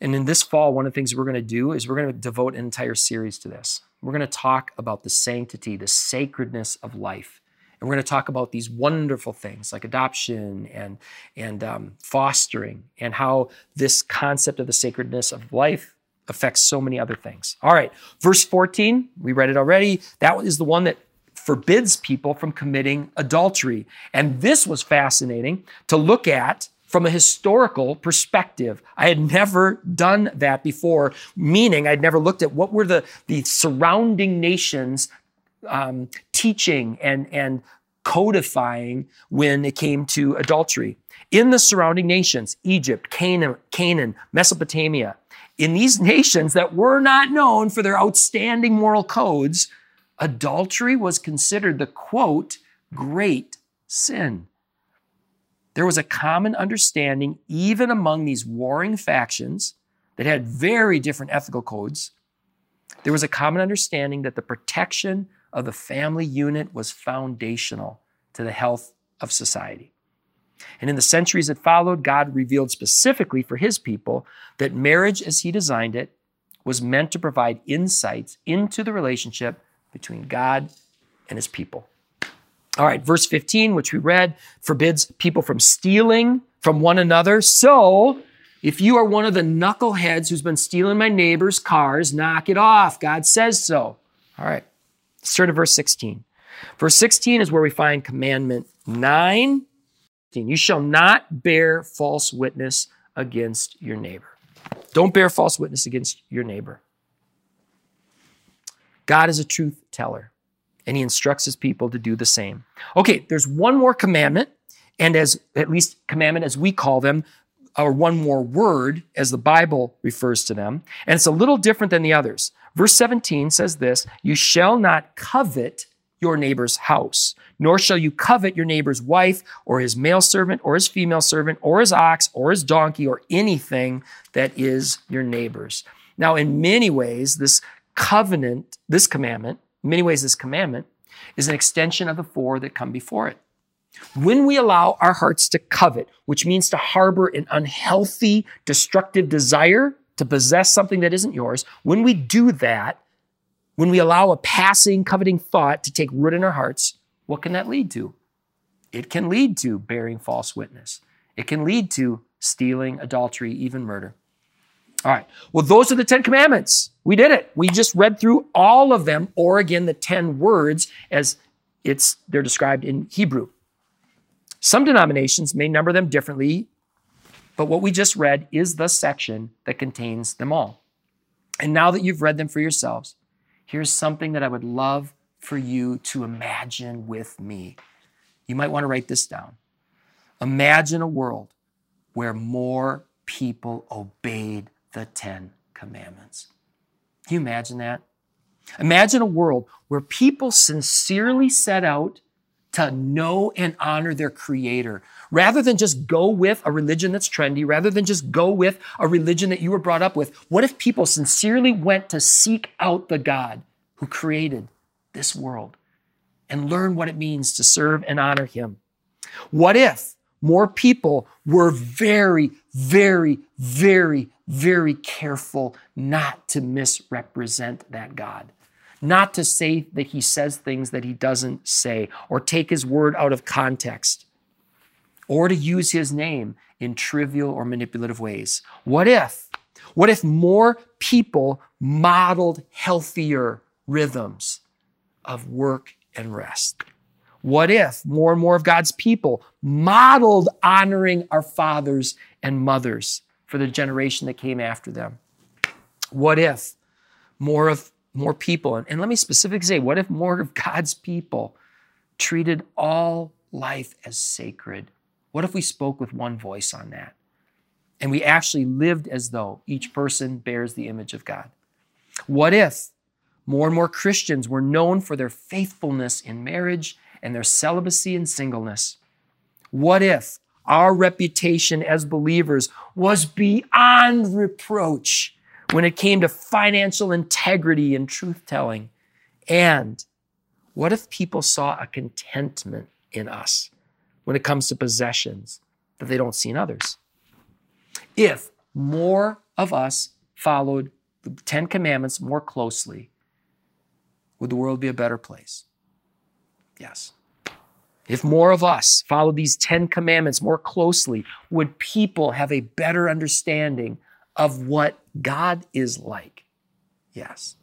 And 0.02 0.16
in 0.16 0.26
this 0.26 0.44
fall, 0.44 0.74
one 0.74 0.86
of 0.86 0.94
the 0.94 0.96
things 0.96 1.16
we're 1.16 1.26
going 1.26 1.36
to 1.36 1.42
do 1.42 1.72
is 1.74 1.88
we're 1.88 1.96
going 1.96 2.08
to 2.08 2.14
devote 2.14 2.54
an 2.54 2.60
entire 2.60 2.96
series 2.96 3.38
to 3.40 3.48
this. 3.48 3.82
We're 4.02 4.14
going 4.14 4.22
to 4.22 4.28
talk 4.28 4.72
about 4.78 5.04
the 5.04 5.10
sanctity, 5.10 5.76
the 5.76 5.88
sacredness 5.88 6.78
of 6.78 6.96
life. 6.96 7.42
And 7.80 7.88
we're 7.88 7.96
going 7.96 8.04
to 8.04 8.10
talk 8.10 8.30
about 8.30 8.52
these 8.52 8.70
wonderful 8.70 9.34
things 9.34 9.72
like 9.72 9.84
adoption 9.84 10.68
and, 10.68 10.98
and 11.36 11.64
um, 11.64 11.94
fostering 12.02 12.84
and 13.00 13.14
how 13.14 13.50
this 13.76 14.02
concept 14.02 14.60
of 14.60 14.68
the 14.68 14.74
sacredness 14.74 15.32
of 15.32 15.52
life 15.54 15.96
affects 16.28 16.62
so 16.62 16.80
many 16.80 17.00
other 17.00 17.16
things. 17.16 17.58
All 17.62 17.74
right, 17.74 17.92
verse 18.22 18.44
14, 18.44 19.10
we 19.22 19.32
read 19.32 19.50
it 19.50 19.58
already. 19.58 20.02
That 20.20 20.38
is 20.46 20.58
the 20.58 20.64
one 20.64 20.84
that 20.86 20.98
forbids 21.34 21.96
people 21.96 22.34
from 22.34 22.52
committing 22.52 23.12
adultery. 23.18 23.88
And 24.14 24.42
this 24.42 24.68
was 24.68 24.82
fascinating 24.82 25.64
to 25.88 25.98
look 25.98 26.28
at 26.28 26.70
from 26.90 27.06
a 27.06 27.10
historical 27.12 27.96
perspective. 27.96 28.82
I 28.98 29.08
had 29.08 29.20
never 29.20 29.80
done 29.94 30.32
that 30.34 30.64
before, 30.64 31.14
meaning 31.36 31.88
I'd 31.88 32.02
never 32.02 32.18
looked 32.18 32.42
at 32.42 32.52
what 32.52 32.74
were 32.74 32.84
the, 32.84 33.04
the 33.28 33.44
surrounding 33.44 34.40
nations 34.40 35.08
um, 35.68 36.10
teaching 36.34 36.98
and, 37.00 37.32
and 37.32 37.62
codifying 38.04 39.08
when 39.30 39.64
it 39.66 39.76
came 39.76 40.04
to 40.08 40.36
adultery. 40.36 40.98
In 41.30 41.52
the 41.52 41.60
surrounding 41.60 42.08
nations, 42.08 42.58
Egypt, 42.64 43.12
Canaan, 43.12 43.58
Canaan, 43.70 44.16
Mesopotamia, 44.34 45.16
in 45.60 45.74
these 45.74 46.00
nations 46.16 46.54
that 46.54 46.74
were 46.74 47.00
not 47.00 47.30
known 47.30 47.70
for 47.70 47.84
their 47.84 48.00
outstanding 48.00 48.74
moral 48.74 49.04
codes, 49.04 49.68
adultery 50.18 50.96
was 50.96 51.20
considered 51.20 51.78
the 51.78 51.86
quote, 51.86 52.58
great 52.96 53.58
sin. 53.86 54.48
There 55.80 55.86
was 55.86 55.98
a 55.98 56.04
common 56.04 56.56
understanding, 56.56 57.40
even 57.48 57.90
among 57.90 58.26
these 58.26 58.46
warring 58.46 58.98
factions 58.98 59.76
that 60.18 60.26
had 60.26 60.46
very 60.46 61.00
different 61.00 61.32
ethical 61.34 61.62
codes. 61.62 62.12
There 63.04 63.14
was 63.14 63.24
a 63.24 63.30
common 63.30 63.62
understanding 63.62 64.24
that 64.24 64.36
the 64.36 64.42
protection 64.42 65.30
of 65.54 65.64
the 65.64 65.72
family 65.72 66.26
unit 66.26 66.74
was 66.74 66.92
foundational 66.92 68.02
to 68.34 68.44
the 68.44 68.52
health 68.52 68.92
of 69.22 69.32
society. 69.32 69.94
And 70.82 70.90
in 70.90 70.98
the 70.98 71.02
centuries 71.02 71.48
that 71.48 71.58
followed, 71.58 72.04
God 72.04 72.36
revealed 72.36 72.72
specifically 72.72 73.42
for 73.42 73.56
his 73.56 73.80
people 73.80 74.28
that 74.58 74.74
marriage, 74.74 75.22
as 75.22 75.40
he 75.40 75.50
designed 75.50 75.96
it, 75.96 76.14
was 76.66 76.82
meant 76.82 77.10
to 77.14 77.20
provide 77.20 77.62
insights 77.66 78.38
into 78.46 78.84
the 78.84 78.92
relationship 78.92 79.62
between 79.94 80.24
God 80.24 80.72
and 81.30 81.38
his 81.38 81.48
people. 81.48 81.88
All 82.80 82.86
right, 82.86 83.04
verse 83.04 83.26
15, 83.26 83.76
which 83.76 83.92
we 83.92 84.00
read, 84.00 84.36
forbids 84.62 85.12
people 85.18 85.42
from 85.42 85.60
stealing 85.60 86.42
from 86.62 86.80
one 86.80 86.98
another. 86.98 87.42
So, 87.42 88.22
if 88.64 88.80
you 88.80 88.96
are 88.96 89.04
one 89.04 89.26
of 89.26 89.34
the 89.34 89.42
knuckleheads 89.42 90.30
who's 90.30 90.42
been 90.42 90.56
stealing 90.56 90.98
my 90.98 91.10
neighbor's 91.10 91.60
cars, 91.60 92.14
knock 92.14 92.48
it 92.48 92.58
off. 92.58 92.98
God 92.98 93.26
says 93.26 93.64
so. 93.64 93.98
All 94.38 94.46
right, 94.46 94.64
let's 95.20 95.36
turn 95.36 95.48
to 95.48 95.54
verse 95.54 95.76
16. 95.76 96.24
Verse 96.78 96.96
16 96.96 97.42
is 97.42 97.52
where 97.52 97.62
we 97.62 97.70
find 97.70 98.02
commandment 98.02 98.68
9. 98.88 99.66
You 100.32 100.56
shall 100.56 100.82
not 100.82 101.44
bear 101.44 101.84
false 101.84 102.32
witness 102.32 102.88
against 103.14 103.82
your 103.82 103.98
neighbor. 103.98 104.30
Don't 104.94 105.14
bear 105.14 105.30
false 105.30 105.60
witness 105.60 105.86
against 105.86 106.22
your 106.30 106.46
neighbor. 106.46 106.82
God 109.06 109.30
is 109.30 109.38
a 109.38 109.44
truth 109.44 109.84
teller 109.92 110.32
and 110.90 110.98
he 110.98 111.04
instructs 111.04 111.46
his 111.46 111.56
people 111.56 111.88
to 111.92 112.00
do 112.00 112.16
the 112.16 112.26
same. 112.26 112.66
Okay, 112.98 113.24
there's 113.30 113.48
one 113.48 113.76
more 113.76 113.94
commandment, 113.94 114.50
and 114.98 115.16
as 115.16 115.40
at 115.56 115.70
least 115.70 115.96
commandment 116.08 116.44
as 116.44 116.58
we 116.58 116.72
call 116.72 117.00
them, 117.00 117.24
or 117.78 117.92
one 117.92 118.18
more 118.18 118.42
word 118.42 119.04
as 119.16 119.30
the 119.30 119.38
Bible 119.38 119.96
refers 120.02 120.44
to 120.46 120.56
them, 120.56 120.82
and 121.06 121.16
it's 121.16 121.28
a 121.28 121.32
little 121.32 121.58
different 121.58 121.92
than 121.92 122.02
the 122.02 122.12
others. 122.12 122.52
Verse 122.76 122.94
17 122.94 123.52
says 123.52 123.76
this 123.76 124.08
You 124.24 124.34
shall 124.34 124.80
not 124.80 125.16
covet 125.16 125.86
your 126.20 126.38
neighbor's 126.38 126.78
house, 126.78 127.36
nor 127.60 127.78
shall 127.78 127.98
you 127.98 128.10
covet 128.10 128.58
your 128.58 128.66
neighbor's 128.66 129.00
wife, 129.00 129.44
or 129.66 129.82
his 129.82 129.96
male 129.96 130.22
servant, 130.22 130.60
or 130.64 130.74
his 130.74 130.88
female 130.88 131.22
servant, 131.22 131.60
or 131.62 131.82
his 131.82 131.94
ox, 131.94 132.32
or 132.34 132.50
his 132.50 132.64
donkey, 132.64 133.06
or 133.06 133.22
anything 133.30 134.04
that 134.34 134.58
is 134.58 134.98
your 135.08 135.24
neighbor's. 135.24 135.84
Now, 136.18 136.36
in 136.36 136.62
many 136.62 136.90
ways, 136.90 137.38
this 137.38 137.62
covenant, 137.94 138.80
this 138.90 139.06
commandment, 139.06 139.60
in 139.84 139.90
many 139.90 140.02
ways, 140.02 140.22
this 140.22 140.36
commandment 140.36 140.86
is 141.38 141.48
an 141.48 141.56
extension 141.56 142.10
of 142.10 142.18
the 142.18 142.24
four 142.24 142.60
that 142.60 142.76
come 142.76 142.92
before 142.92 143.28
it. 143.28 143.38
When 144.16 144.46
we 144.46 144.56
allow 144.56 144.98
our 145.02 145.14
hearts 145.14 145.50
to 145.50 145.60
covet, 145.60 146.08
which 146.26 146.46
means 146.46 146.70
to 146.70 146.78
harbor 146.78 147.28
an 147.28 147.48
unhealthy, 147.50 148.46
destructive 148.66 149.30
desire 149.30 149.96
to 150.18 150.26
possess 150.26 150.72
something 150.72 151.00
that 151.00 151.14
isn't 151.14 151.34
yours, 151.34 151.66
when 151.84 152.04
we 152.04 152.14
do 152.14 152.52
that, 152.52 153.00
when 153.76 153.90
we 153.90 154.00
allow 154.00 154.32
a 154.32 154.38
passing, 154.38 155.04
coveting 155.04 155.40
thought 155.40 155.84
to 155.86 155.92
take 155.92 156.10
root 156.12 156.34
in 156.34 156.44
our 156.44 156.52
hearts, 156.52 156.96
what 157.26 157.42
can 157.42 157.54
that 157.54 157.68
lead 157.68 157.90
to? 157.92 158.14
It 158.92 159.10
can 159.10 159.30
lead 159.30 159.58
to 159.60 159.80
bearing 159.80 160.20
false 160.20 160.56
witness. 160.56 161.02
It 161.38 161.48
can 161.48 161.64
lead 161.64 161.90
to 161.92 162.22
stealing, 162.40 163.00
adultery, 163.00 163.54
even 163.54 163.84
murder. 163.84 164.16
All 165.06 165.12
right. 165.12 165.26
Well, 165.54 165.66
those 165.66 165.92
are 165.92 165.96
the 165.96 166.04
10 166.04 166.24
commandments. 166.24 166.92
We 167.04 167.16
did 167.16 167.32
it. 167.32 167.52
We 167.56 167.70
just 167.70 167.96
read 167.96 168.20
through 168.20 168.48
all 168.54 168.92
of 168.92 169.06
them, 169.06 169.30
or 169.36 169.60
again, 169.60 169.86
the 169.86 169.94
10 169.94 170.40
words 170.40 170.92
as 171.10 171.38
it's 171.84 172.18
they're 172.28 172.44
described 172.44 172.84
in 172.84 173.08
Hebrew. 173.10 173.50
Some 174.60 174.84
denominations 174.84 175.56
may 175.56 175.70
number 175.70 175.94
them 175.94 176.10
differently, 176.10 176.68
but 177.56 177.66
what 177.66 177.82
we 177.82 177.92
just 177.92 178.16
read 178.18 178.48
is 178.52 178.76
the 178.76 178.90
section 178.90 179.52
that 179.66 179.80
contains 179.80 180.34
them 180.34 180.52
all. 180.52 180.84
And 181.62 181.74
now 181.74 181.92
that 181.92 182.04
you've 182.04 182.22
read 182.22 182.38
them 182.38 182.50
for 182.50 182.60
yourselves, 182.60 183.16
here's 183.66 183.92
something 183.92 184.34
that 184.34 184.44
I 184.44 184.48
would 184.50 184.64
love 184.64 185.14
for 185.40 185.58
you 185.58 185.98
to 186.00 186.26
imagine 186.26 187.08
with 187.08 187.40
me. 187.40 187.78
You 188.48 188.56
might 188.56 188.72
want 188.72 188.84
to 188.84 188.88
write 188.88 189.08
this 189.08 189.28
down. 189.28 189.56
Imagine 190.42 191.02
a 191.02 191.08
world 191.08 191.54
where 192.14 192.34
more 192.34 193.06
people 193.26 193.86
obeyed 193.92 194.70
the 194.94 195.06
Ten 195.06 195.52
Commandments. 195.74 196.48
Can 197.28 197.36
you 197.36 197.42
imagine 197.42 197.78
that? 197.78 198.02
Imagine 198.80 199.22
a 199.22 199.26
world 199.26 199.66
where 199.88 200.02
people 200.02 200.52
sincerely 200.52 201.50
set 201.50 201.84
out 201.84 202.22
to 202.72 202.92
know 202.92 203.52
and 203.56 203.76
honor 203.80 204.14
their 204.14 204.30
creator 204.30 205.02
rather 205.32 205.62
than 205.62 205.78
just 205.78 206.06
go 206.06 206.28
with 206.28 206.62
a 206.66 206.72
religion 206.72 207.12
that's 207.12 207.28
trendy, 207.28 207.66
rather 207.66 207.90
than 207.90 208.06
just 208.06 208.32
go 208.32 208.50
with 208.50 208.80
a 209.00 209.08
religion 209.08 209.50
that 209.50 209.62
you 209.62 209.72
were 209.72 209.80
brought 209.80 210.02
up 210.02 210.16
with. 210.16 210.36
What 210.50 210.64
if 210.64 210.78
people 210.78 211.06
sincerely 211.06 211.72
went 211.72 212.10
to 212.10 212.20
seek 212.20 212.72
out 212.80 213.10
the 213.10 213.18
God 213.18 213.64
who 213.96 214.08
created 214.08 214.68
this 215.14 215.36
world 215.36 215.78
and 216.48 216.70
learn 216.70 216.96
what 216.96 217.10
it 217.10 217.18
means 217.18 217.54
to 217.54 217.64
serve 217.64 218.04
and 218.08 218.20
honor 218.20 218.46
Him? 218.46 218.78
What 219.52 219.76
if 219.76 220.16
more 220.42 220.68
people 220.68 221.28
were 221.46 221.72
very, 221.72 222.52
very, 222.74 223.40
very, 223.58 224.30
very 224.48 224.94
careful 224.94 225.76
not 225.96 226.48
to 226.50 226.62
misrepresent 226.62 227.90
that 227.92 228.16
God? 228.16 228.52
Not 229.02 229.34
to 229.36 229.44
say 229.44 229.88
that 229.94 230.08
He 230.08 230.22
says 230.22 230.58
things 230.58 230.92
that 230.92 231.04
He 231.04 231.14
doesn't 231.14 231.68
say 231.68 232.10
or 232.30 232.40
take 232.40 232.70
His 232.70 232.86
word 232.86 233.16
out 233.16 233.34
of 233.34 233.46
context 233.46 234.26
or 235.28 235.48
to 235.48 235.56
use 235.56 235.92
His 235.92 236.12
name 236.12 236.56
in 236.80 236.96
trivial 236.96 237.50
or 237.50 237.66
manipulative 237.66 238.20
ways. 238.20 238.62
What 238.84 239.08
if? 239.08 239.50
What 239.94 240.10
if 240.10 240.24
more 240.24 240.78
people 241.00 241.62
modeled 241.80 242.64
healthier 242.72 243.62
rhythms 243.88 244.62
of 245.26 245.50
work 245.50 245.96
and 246.16 246.36
rest? 246.36 246.84
What 247.42 247.72
if 247.72 248.06
more 248.06 248.32
and 248.32 248.42
more 248.42 248.56
of 248.56 248.64
God's 248.64 248.92
people 248.92 249.44
modeled 249.62 250.50
honoring 250.62 251.28
our 251.32 251.42
fathers 251.42 252.16
and 252.44 252.60
mothers 252.60 253.22
for 253.46 253.58
the 253.58 253.68
generation 253.68 254.28
that 254.28 254.38
came 254.38 254.60
after 254.60 254.92
them? 254.92 255.20
What 256.12 256.38
if 256.38 256.74
more 257.40 257.70
of 257.70 257.92
more 258.14 258.34
people, 258.34 258.76
and 258.76 259.00
let 259.00 259.08
me 259.08 259.16
specifically 259.16 259.66
say, 259.66 259.80
what 259.80 259.98
if 259.98 260.10
more 260.10 260.40
of 260.40 260.54
God's 260.54 260.94
people 260.94 261.56
treated 262.18 262.64
all 262.76 263.32
life 263.52 263.96
as 264.04 264.18
sacred? 264.18 264.92
What 265.32 265.44
if 265.44 265.54
we 265.54 265.62
spoke 265.62 266.00
with 266.00 266.12
one 266.12 266.38
voice 266.38 266.74
on 266.74 266.90
that? 266.90 267.16
And 268.02 268.12
we 268.12 268.24
actually 268.24 268.66
lived 268.66 269.08
as 269.08 269.30
though 269.30 269.62
each 269.68 269.94
person 269.94 270.38
bears 270.38 270.74
the 270.74 270.88
image 270.88 271.14
of 271.14 271.24
God. 271.24 271.50
What 272.28 272.54
if 272.54 272.90
more 273.46 273.68
and 273.68 273.76
more 273.76 273.90
Christians 273.90 274.50
were 274.50 274.62
known 274.62 275.02
for 275.02 275.16
their 275.16 275.30
faithfulness 275.30 276.22
in 276.22 276.44
marriage 276.44 276.98
and 277.22 277.36
their 277.36 277.44
celibacy 277.44 278.16
and 278.16 278.28
singleness? 278.28 278.98
What 279.72 280.02
if 280.02 280.40
our 280.66 280.94
reputation 280.94 281.84
as 281.84 282.06
believers 282.06 282.70
was 282.96 283.26
beyond 283.26 284.38
reproach 284.38 285.36
when 285.72 285.86
it 285.86 285.96
came 285.96 286.22
to 286.22 286.30
financial 286.30 287.12
integrity 287.12 287.96
and 287.96 288.08
truth 288.08 288.46
telling? 288.46 288.90
And 289.48 290.04
what 290.74 290.94
if 290.94 291.10
people 291.10 291.42
saw 291.42 291.78
a 291.80 291.88
contentment 291.88 292.90
in 293.12 293.28
us 293.28 293.70
when 294.24 294.36
it 294.36 294.44
comes 294.44 294.68
to 294.68 294.76
possessions 294.76 295.60
that 295.98 296.06
they 296.06 296.18
don't 296.18 296.36
see 296.36 296.50
in 296.50 296.58
others? 296.58 296.98
If 298.16 298.52
more 298.74 299.40
of 299.58 299.74
us 299.74 300.10
followed 300.36 300.92
the 301.24 301.32
Ten 301.44 301.68
Commandments 301.68 302.22
more 302.22 302.42
closely, 302.42 303.10
would 304.40 304.50
the 304.50 304.56
world 304.56 304.80
be 304.80 304.88
a 304.88 304.94
better 304.94 305.18
place? 305.18 305.66
Yes. 306.80 307.14
If 308.08 308.24
more 308.24 308.50
of 308.50 308.64
us 308.64 309.04
follow 309.08 309.32
these 309.32 309.56
10 309.56 309.88
commandments 309.88 310.42
more 310.42 310.58
closely, 310.58 311.24
would 311.52 311.78
people 311.78 312.32
have 312.32 312.52
a 312.52 312.62
better 312.62 313.08
understanding 313.08 314.00
of 314.36 314.68
what 314.68 314.98
God 315.22 315.66
is 315.74 316.00
like? 316.00 316.46
Yes. 317.14 317.56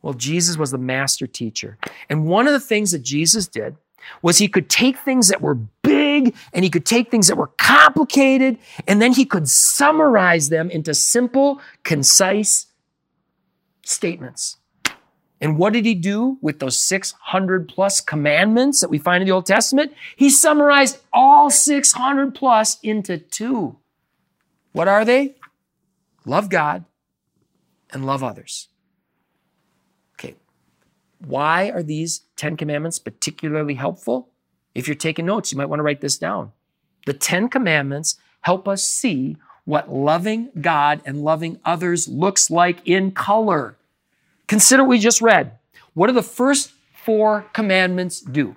Well, 0.00 0.14
Jesus 0.14 0.56
was 0.56 0.70
the 0.70 0.78
master 0.78 1.26
teacher. 1.26 1.78
And 2.08 2.26
one 2.26 2.46
of 2.46 2.52
the 2.52 2.60
things 2.60 2.92
that 2.92 3.02
Jesus 3.02 3.48
did 3.48 3.76
was 4.20 4.38
he 4.38 4.48
could 4.48 4.68
take 4.68 4.98
things 4.98 5.28
that 5.28 5.40
were 5.40 5.54
big 5.54 6.34
and 6.52 6.64
he 6.64 6.70
could 6.70 6.86
take 6.86 7.10
things 7.10 7.28
that 7.28 7.36
were 7.36 7.50
complicated 7.58 8.58
and 8.86 9.00
then 9.00 9.12
he 9.12 9.24
could 9.24 9.48
summarize 9.48 10.48
them 10.48 10.70
into 10.70 10.94
simple, 10.94 11.60
concise 11.84 12.66
statements. 13.84 14.58
And 15.42 15.58
what 15.58 15.72
did 15.72 15.84
he 15.84 15.96
do 15.96 16.38
with 16.40 16.60
those 16.60 16.78
600 16.78 17.68
plus 17.68 18.00
commandments 18.00 18.80
that 18.80 18.90
we 18.90 18.98
find 18.98 19.22
in 19.22 19.26
the 19.26 19.34
Old 19.34 19.44
Testament? 19.44 19.92
He 20.14 20.30
summarized 20.30 21.00
all 21.12 21.50
600 21.50 22.32
plus 22.32 22.78
into 22.80 23.18
two. 23.18 23.76
What 24.70 24.86
are 24.86 25.04
they? 25.04 25.34
Love 26.24 26.48
God 26.48 26.84
and 27.92 28.06
love 28.06 28.22
others. 28.22 28.68
Okay. 30.14 30.36
Why 31.18 31.70
are 31.70 31.82
these 31.82 32.22
10 32.36 32.56
commandments 32.56 33.00
particularly 33.00 33.74
helpful? 33.74 34.28
If 34.76 34.86
you're 34.86 34.94
taking 34.94 35.26
notes, 35.26 35.50
you 35.50 35.58
might 35.58 35.68
want 35.68 35.80
to 35.80 35.84
write 35.84 36.00
this 36.02 36.16
down. 36.18 36.52
The 37.04 37.14
10 37.14 37.48
commandments 37.48 38.16
help 38.42 38.68
us 38.68 38.84
see 38.84 39.36
what 39.64 39.92
loving 39.92 40.50
God 40.60 41.02
and 41.04 41.24
loving 41.24 41.58
others 41.64 42.06
looks 42.06 42.48
like 42.48 42.78
in 42.86 43.10
color. 43.10 43.76
Consider 44.46 44.82
what 44.82 44.90
we 44.90 44.98
just 44.98 45.22
read. 45.22 45.58
What 45.94 46.08
do 46.08 46.12
the 46.12 46.22
first 46.22 46.72
four 46.94 47.46
commandments 47.52 48.20
do? 48.20 48.56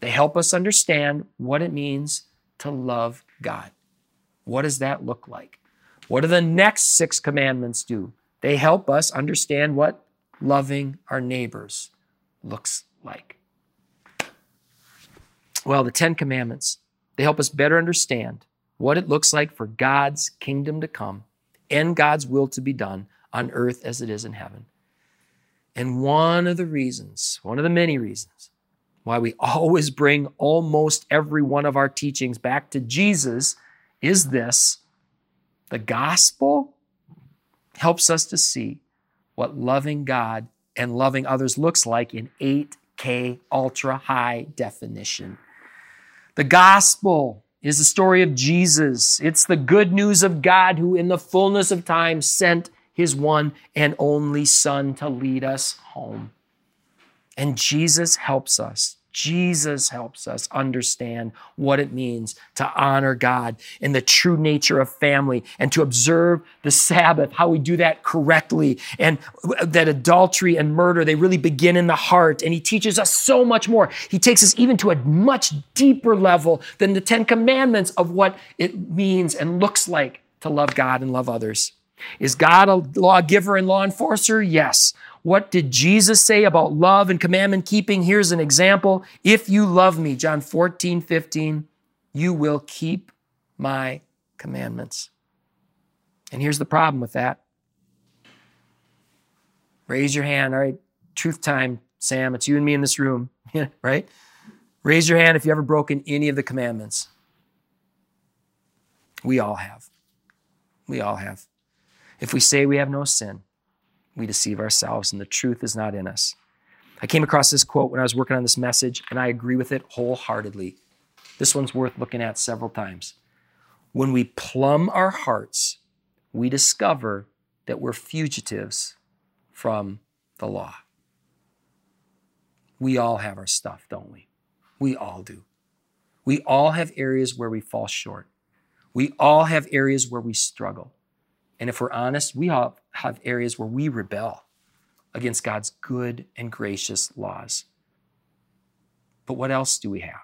They 0.00 0.10
help 0.10 0.36
us 0.36 0.52
understand 0.52 1.26
what 1.36 1.62
it 1.62 1.72
means 1.72 2.24
to 2.58 2.70
love 2.70 3.24
God. 3.42 3.70
What 4.44 4.62
does 4.62 4.78
that 4.78 5.04
look 5.04 5.26
like? 5.26 5.58
What 6.08 6.20
do 6.20 6.28
the 6.28 6.40
next 6.40 6.96
six 6.96 7.18
commandments 7.18 7.82
do? 7.82 8.12
They 8.40 8.56
help 8.56 8.88
us 8.88 9.10
understand 9.10 9.76
what 9.76 10.04
loving 10.40 10.98
our 11.10 11.20
neighbors 11.20 11.90
looks 12.44 12.84
like. 13.02 13.38
Well, 15.64 15.82
the 15.82 15.90
Ten 15.90 16.14
Commandments, 16.14 16.78
they 17.16 17.24
help 17.24 17.40
us 17.40 17.48
better 17.48 17.76
understand 17.76 18.46
what 18.76 18.98
it 18.98 19.08
looks 19.08 19.32
like 19.32 19.52
for 19.52 19.66
God's 19.66 20.30
kingdom 20.30 20.80
to 20.80 20.88
come 20.88 21.24
and 21.70 21.96
God's 21.96 22.26
will 22.26 22.46
to 22.48 22.60
be 22.60 22.72
done 22.72 23.08
on 23.32 23.50
earth 23.50 23.84
as 23.84 24.00
it 24.00 24.08
is 24.08 24.24
in 24.24 24.34
heaven. 24.34 24.66
And 25.76 26.02
one 26.02 26.46
of 26.46 26.56
the 26.56 26.66
reasons, 26.66 27.38
one 27.42 27.58
of 27.58 27.62
the 27.62 27.70
many 27.70 27.98
reasons, 27.98 28.50
why 29.04 29.18
we 29.18 29.34
always 29.38 29.90
bring 29.90 30.26
almost 30.38 31.06
every 31.10 31.42
one 31.42 31.66
of 31.66 31.76
our 31.76 31.88
teachings 31.88 32.38
back 32.38 32.70
to 32.70 32.80
Jesus 32.80 33.54
is 34.00 34.30
this 34.30 34.78
the 35.68 35.78
gospel 35.78 36.74
helps 37.76 38.08
us 38.08 38.24
to 38.26 38.36
see 38.36 38.78
what 39.34 39.58
loving 39.58 40.04
God 40.04 40.48
and 40.76 40.96
loving 40.96 41.26
others 41.26 41.58
looks 41.58 41.86
like 41.86 42.14
in 42.14 42.30
8K 42.40 43.40
ultra 43.50 43.98
high 43.98 44.46
definition. 44.54 45.38
The 46.36 46.44
gospel 46.44 47.44
is 47.62 47.78
the 47.78 47.84
story 47.84 48.22
of 48.22 48.34
Jesus. 48.34 49.20
It's 49.20 49.44
the 49.44 49.56
good 49.56 49.92
news 49.92 50.22
of 50.22 50.40
God 50.40 50.78
who, 50.78 50.94
in 50.94 51.08
the 51.08 51.18
fullness 51.18 51.70
of 51.70 51.84
time, 51.84 52.22
sent 52.22 52.70
his 52.96 53.14
one 53.14 53.52
and 53.74 53.94
only 53.98 54.46
Son 54.46 54.94
to 54.94 55.08
lead 55.08 55.44
us 55.44 55.74
home. 55.92 56.32
And 57.36 57.58
Jesus 57.58 58.16
helps 58.16 58.58
us. 58.58 58.96
Jesus 59.12 59.90
helps 59.90 60.26
us 60.26 60.48
understand 60.50 61.32
what 61.56 61.78
it 61.78 61.92
means 61.92 62.34
to 62.54 62.70
honor 62.74 63.14
God 63.14 63.56
and 63.80 63.94
the 63.94 64.02
true 64.02 64.36
nature 64.36 64.78
of 64.80 64.90
family 64.90 65.42
and 65.58 65.70
to 65.72 65.80
observe 65.80 66.42
the 66.62 66.70
Sabbath, 66.70 67.32
how 67.32 67.48
we 67.48 67.58
do 67.58 67.76
that 67.78 68.02
correctly, 68.02 68.78
and 68.98 69.18
that 69.62 69.88
adultery 69.88 70.56
and 70.56 70.74
murder, 70.74 71.02
they 71.02 71.14
really 71.14 71.38
begin 71.38 71.76
in 71.76 71.86
the 71.86 71.96
heart. 71.96 72.42
And 72.42 72.52
he 72.52 72.60
teaches 72.60 72.98
us 72.98 73.14
so 73.14 73.42
much 73.42 73.68
more. 73.70 73.90
He 74.10 74.18
takes 74.18 74.42
us 74.42 74.54
even 74.58 74.76
to 74.78 74.90
a 74.90 74.96
much 74.96 75.54
deeper 75.74 76.14
level 76.14 76.60
than 76.78 76.92
the 76.92 77.00
Ten 77.00 77.24
Commandments 77.24 77.92
of 77.92 78.10
what 78.10 78.36
it 78.58 78.90
means 78.90 79.34
and 79.34 79.60
looks 79.60 79.88
like 79.88 80.20
to 80.40 80.50
love 80.50 80.74
God 80.74 81.00
and 81.00 81.10
love 81.10 81.28
others. 81.28 81.72
Is 82.18 82.34
God 82.34 82.68
a 82.68 82.76
lawgiver 82.98 83.56
and 83.56 83.66
law 83.66 83.84
enforcer? 83.84 84.42
Yes. 84.42 84.92
What 85.22 85.50
did 85.50 85.70
Jesus 85.70 86.20
say 86.20 86.44
about 86.44 86.72
love 86.72 87.10
and 87.10 87.20
commandment 87.20 87.66
keeping? 87.66 88.04
Here's 88.04 88.32
an 88.32 88.40
example. 88.40 89.04
If 89.24 89.48
you 89.48 89.66
love 89.66 89.98
me, 89.98 90.14
John 90.14 90.40
14, 90.40 91.00
15, 91.00 91.66
you 92.12 92.32
will 92.32 92.62
keep 92.66 93.10
my 93.58 94.02
commandments. 94.38 95.10
And 96.30 96.40
here's 96.40 96.58
the 96.58 96.64
problem 96.64 97.00
with 97.00 97.12
that. 97.12 97.40
Raise 99.88 100.14
your 100.14 100.24
hand. 100.24 100.54
All 100.54 100.60
right, 100.60 100.78
truth 101.14 101.40
time, 101.40 101.80
Sam. 101.98 102.34
It's 102.34 102.48
you 102.48 102.56
and 102.56 102.64
me 102.64 102.74
in 102.74 102.80
this 102.80 102.98
room, 102.98 103.30
right? 103.82 104.08
Raise 104.82 105.08
your 105.08 105.18
hand 105.18 105.36
if 105.36 105.44
you 105.44 105.50
ever 105.50 105.62
broken 105.62 106.04
any 106.06 106.28
of 106.28 106.36
the 106.36 106.42
commandments. 106.42 107.08
We 109.24 109.40
all 109.40 109.56
have. 109.56 109.88
We 110.86 111.00
all 111.00 111.16
have. 111.16 111.46
If 112.20 112.32
we 112.32 112.40
say 112.40 112.66
we 112.66 112.78
have 112.78 112.90
no 112.90 113.04
sin, 113.04 113.42
we 114.14 114.26
deceive 114.26 114.58
ourselves 114.58 115.12
and 115.12 115.20
the 115.20 115.26
truth 115.26 115.62
is 115.62 115.76
not 115.76 115.94
in 115.94 116.06
us. 116.06 116.34
I 117.02 117.06
came 117.06 117.22
across 117.22 117.50
this 117.50 117.64
quote 117.64 117.90
when 117.90 118.00
I 118.00 118.04
was 118.04 118.14
working 118.14 118.36
on 118.36 118.42
this 118.42 118.56
message, 118.56 119.02
and 119.10 119.20
I 119.20 119.26
agree 119.26 119.56
with 119.56 119.70
it 119.70 119.84
wholeheartedly. 119.90 120.76
This 121.38 121.54
one's 121.54 121.74
worth 121.74 121.98
looking 121.98 122.22
at 122.22 122.38
several 122.38 122.70
times. 122.70 123.14
When 123.92 124.12
we 124.12 124.24
plumb 124.24 124.88
our 124.88 125.10
hearts, 125.10 125.78
we 126.32 126.48
discover 126.48 127.26
that 127.66 127.80
we're 127.80 127.92
fugitives 127.92 128.96
from 129.52 130.00
the 130.38 130.46
law. 130.46 130.74
We 132.78 132.96
all 132.96 133.18
have 133.18 133.38
our 133.38 133.46
stuff, 133.46 133.86
don't 133.90 134.10
we? 134.10 134.28
We 134.78 134.96
all 134.96 135.22
do. 135.22 135.44
We 136.24 136.40
all 136.40 136.72
have 136.72 136.92
areas 136.96 137.36
where 137.36 137.50
we 137.50 137.60
fall 137.60 137.86
short. 137.86 138.26
We 138.92 139.12
all 139.18 139.44
have 139.44 139.68
areas 139.70 140.10
where 140.10 140.20
we 140.20 140.34
struggle. 140.34 140.92
And 141.58 141.68
if 141.70 141.80
we're 141.80 141.92
honest, 141.92 142.34
we 142.34 142.48
all 142.48 142.78
have 142.92 143.20
areas 143.24 143.58
where 143.58 143.68
we 143.68 143.88
rebel 143.88 144.44
against 145.14 145.44
God's 145.44 145.70
good 145.80 146.26
and 146.36 146.52
gracious 146.52 147.16
laws. 147.16 147.64
But 149.24 149.34
what 149.34 149.50
else 149.50 149.78
do 149.78 149.90
we 149.90 150.00
have? 150.00 150.20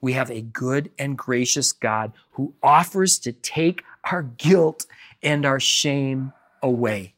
We 0.00 0.12
have 0.12 0.30
a 0.30 0.42
good 0.42 0.90
and 0.98 1.16
gracious 1.16 1.72
God 1.72 2.12
who 2.32 2.54
offers 2.62 3.18
to 3.20 3.32
take 3.32 3.82
our 4.10 4.22
guilt 4.22 4.86
and 5.22 5.44
our 5.44 5.58
shame 5.58 6.32
away. 6.62 7.14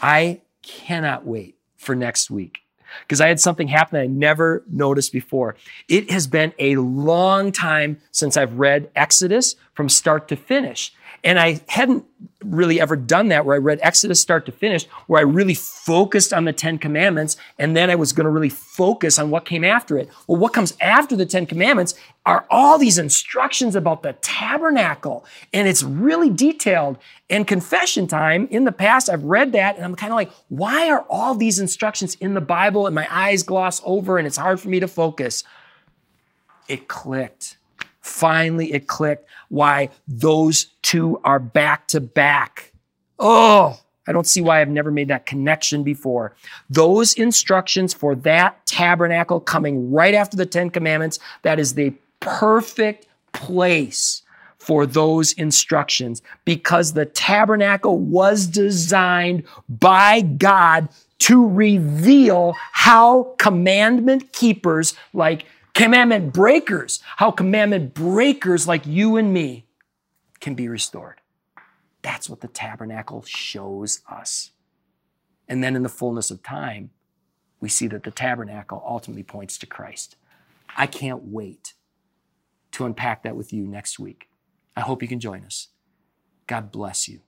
I 0.00 0.42
cannot 0.62 1.26
wait 1.26 1.56
for 1.76 1.94
next 1.94 2.30
week 2.30 2.58
because 3.02 3.20
I 3.20 3.28
had 3.28 3.40
something 3.40 3.68
happen 3.68 3.98
I 3.98 4.06
never 4.06 4.64
noticed 4.70 5.12
before. 5.12 5.56
It 5.88 6.10
has 6.10 6.26
been 6.26 6.52
a 6.58 6.76
long 6.76 7.52
time 7.52 8.00
since 8.10 8.36
I've 8.36 8.58
read 8.58 8.90
Exodus 8.94 9.56
from 9.72 9.88
start 9.88 10.28
to 10.28 10.36
finish. 10.36 10.92
And 11.24 11.40
I 11.40 11.62
hadn't 11.68 12.04
really 12.44 12.78
ever 12.78 12.96
done 12.96 13.28
that 13.28 13.46
where 13.46 13.56
I 13.56 13.58
read 13.58 13.78
Exodus 13.82 14.20
start 14.20 14.44
to 14.44 14.52
finish, 14.52 14.84
where 15.06 15.18
I 15.18 15.22
really 15.22 15.54
focused 15.54 16.34
on 16.34 16.44
the 16.44 16.52
Ten 16.52 16.76
Commandments, 16.76 17.38
and 17.58 17.74
then 17.74 17.88
I 17.88 17.94
was 17.94 18.12
going 18.12 18.24
to 18.24 18.30
really 18.30 18.50
focus 18.50 19.18
on 19.18 19.30
what 19.30 19.46
came 19.46 19.64
after 19.64 19.96
it. 19.96 20.10
Well, 20.26 20.38
what 20.38 20.52
comes 20.52 20.74
after 20.82 21.16
the 21.16 21.24
Ten 21.24 21.46
Commandments 21.46 21.94
are 22.26 22.44
all 22.50 22.76
these 22.76 22.98
instructions 22.98 23.74
about 23.74 24.02
the 24.02 24.12
tabernacle, 24.20 25.24
and 25.54 25.66
it's 25.66 25.82
really 25.82 26.28
detailed. 26.28 26.98
And 27.30 27.46
confession 27.46 28.06
time, 28.06 28.46
in 28.50 28.64
the 28.64 28.72
past, 28.72 29.08
I've 29.08 29.24
read 29.24 29.52
that, 29.52 29.76
and 29.76 29.84
I'm 29.84 29.94
kind 29.94 30.12
of 30.12 30.16
like, 30.16 30.30
why 30.50 30.90
are 30.90 31.06
all 31.08 31.34
these 31.34 31.58
instructions 31.58 32.16
in 32.16 32.34
the 32.34 32.42
Bible? 32.42 32.86
And 32.86 32.94
my 32.94 33.08
eyes 33.10 33.42
gloss 33.42 33.80
over, 33.86 34.18
and 34.18 34.26
it's 34.26 34.36
hard 34.36 34.60
for 34.60 34.68
me 34.68 34.78
to 34.80 34.88
focus. 34.88 35.42
It 36.68 36.86
clicked 36.88 37.56
Finally, 38.04 38.70
it 38.70 38.86
clicked 38.86 39.26
why 39.48 39.88
those 40.06 40.66
two 40.82 41.18
are 41.24 41.38
back 41.38 41.88
to 41.88 42.02
back. 42.02 42.70
Oh, 43.18 43.80
I 44.06 44.12
don't 44.12 44.26
see 44.26 44.42
why 44.42 44.60
I've 44.60 44.68
never 44.68 44.90
made 44.90 45.08
that 45.08 45.24
connection 45.24 45.82
before. 45.82 46.36
Those 46.68 47.14
instructions 47.14 47.94
for 47.94 48.14
that 48.16 48.66
tabernacle 48.66 49.40
coming 49.40 49.90
right 49.90 50.12
after 50.12 50.36
the 50.36 50.44
Ten 50.44 50.68
Commandments, 50.68 51.18
that 51.42 51.58
is 51.58 51.74
the 51.74 51.94
perfect 52.20 53.06
place 53.32 54.20
for 54.58 54.84
those 54.84 55.32
instructions 55.32 56.20
because 56.44 56.92
the 56.92 57.06
tabernacle 57.06 57.98
was 57.98 58.46
designed 58.46 59.44
by 59.68 60.20
God 60.20 60.90
to 61.20 61.48
reveal 61.48 62.54
how 62.72 63.34
commandment 63.38 64.32
keepers 64.32 64.94
like 65.14 65.46
commandment 65.74 66.32
breakers, 66.32 67.00
how 67.16 67.30
commandment 67.30 67.94
breakers 67.94 68.66
like 68.66 68.86
you 68.86 69.16
and 69.16 69.32
me 69.32 69.66
can 70.40 70.54
be 70.54 70.68
restored. 70.68 71.20
That's 72.02 72.28
what 72.28 72.40
the 72.40 72.48
tabernacle 72.48 73.22
shows 73.26 74.00
us. 74.08 74.50
And 75.48 75.62
then 75.62 75.76
in 75.76 75.82
the 75.82 75.88
fullness 75.88 76.30
of 76.30 76.42
time, 76.42 76.90
we 77.60 77.68
see 77.68 77.86
that 77.88 78.02
the 78.02 78.10
tabernacle 78.10 78.82
ultimately 78.86 79.22
points 79.22 79.58
to 79.58 79.66
Christ. 79.66 80.16
I 80.76 80.86
can't 80.86 81.24
wait 81.24 81.74
to 82.72 82.84
unpack 82.84 83.22
that 83.22 83.36
with 83.36 83.52
you 83.52 83.66
next 83.66 83.98
week. 83.98 84.28
I 84.76 84.80
hope 84.80 85.02
you 85.02 85.08
can 85.08 85.20
join 85.20 85.44
us. 85.44 85.68
God 86.46 86.70
bless 86.72 87.08
you. 87.08 87.20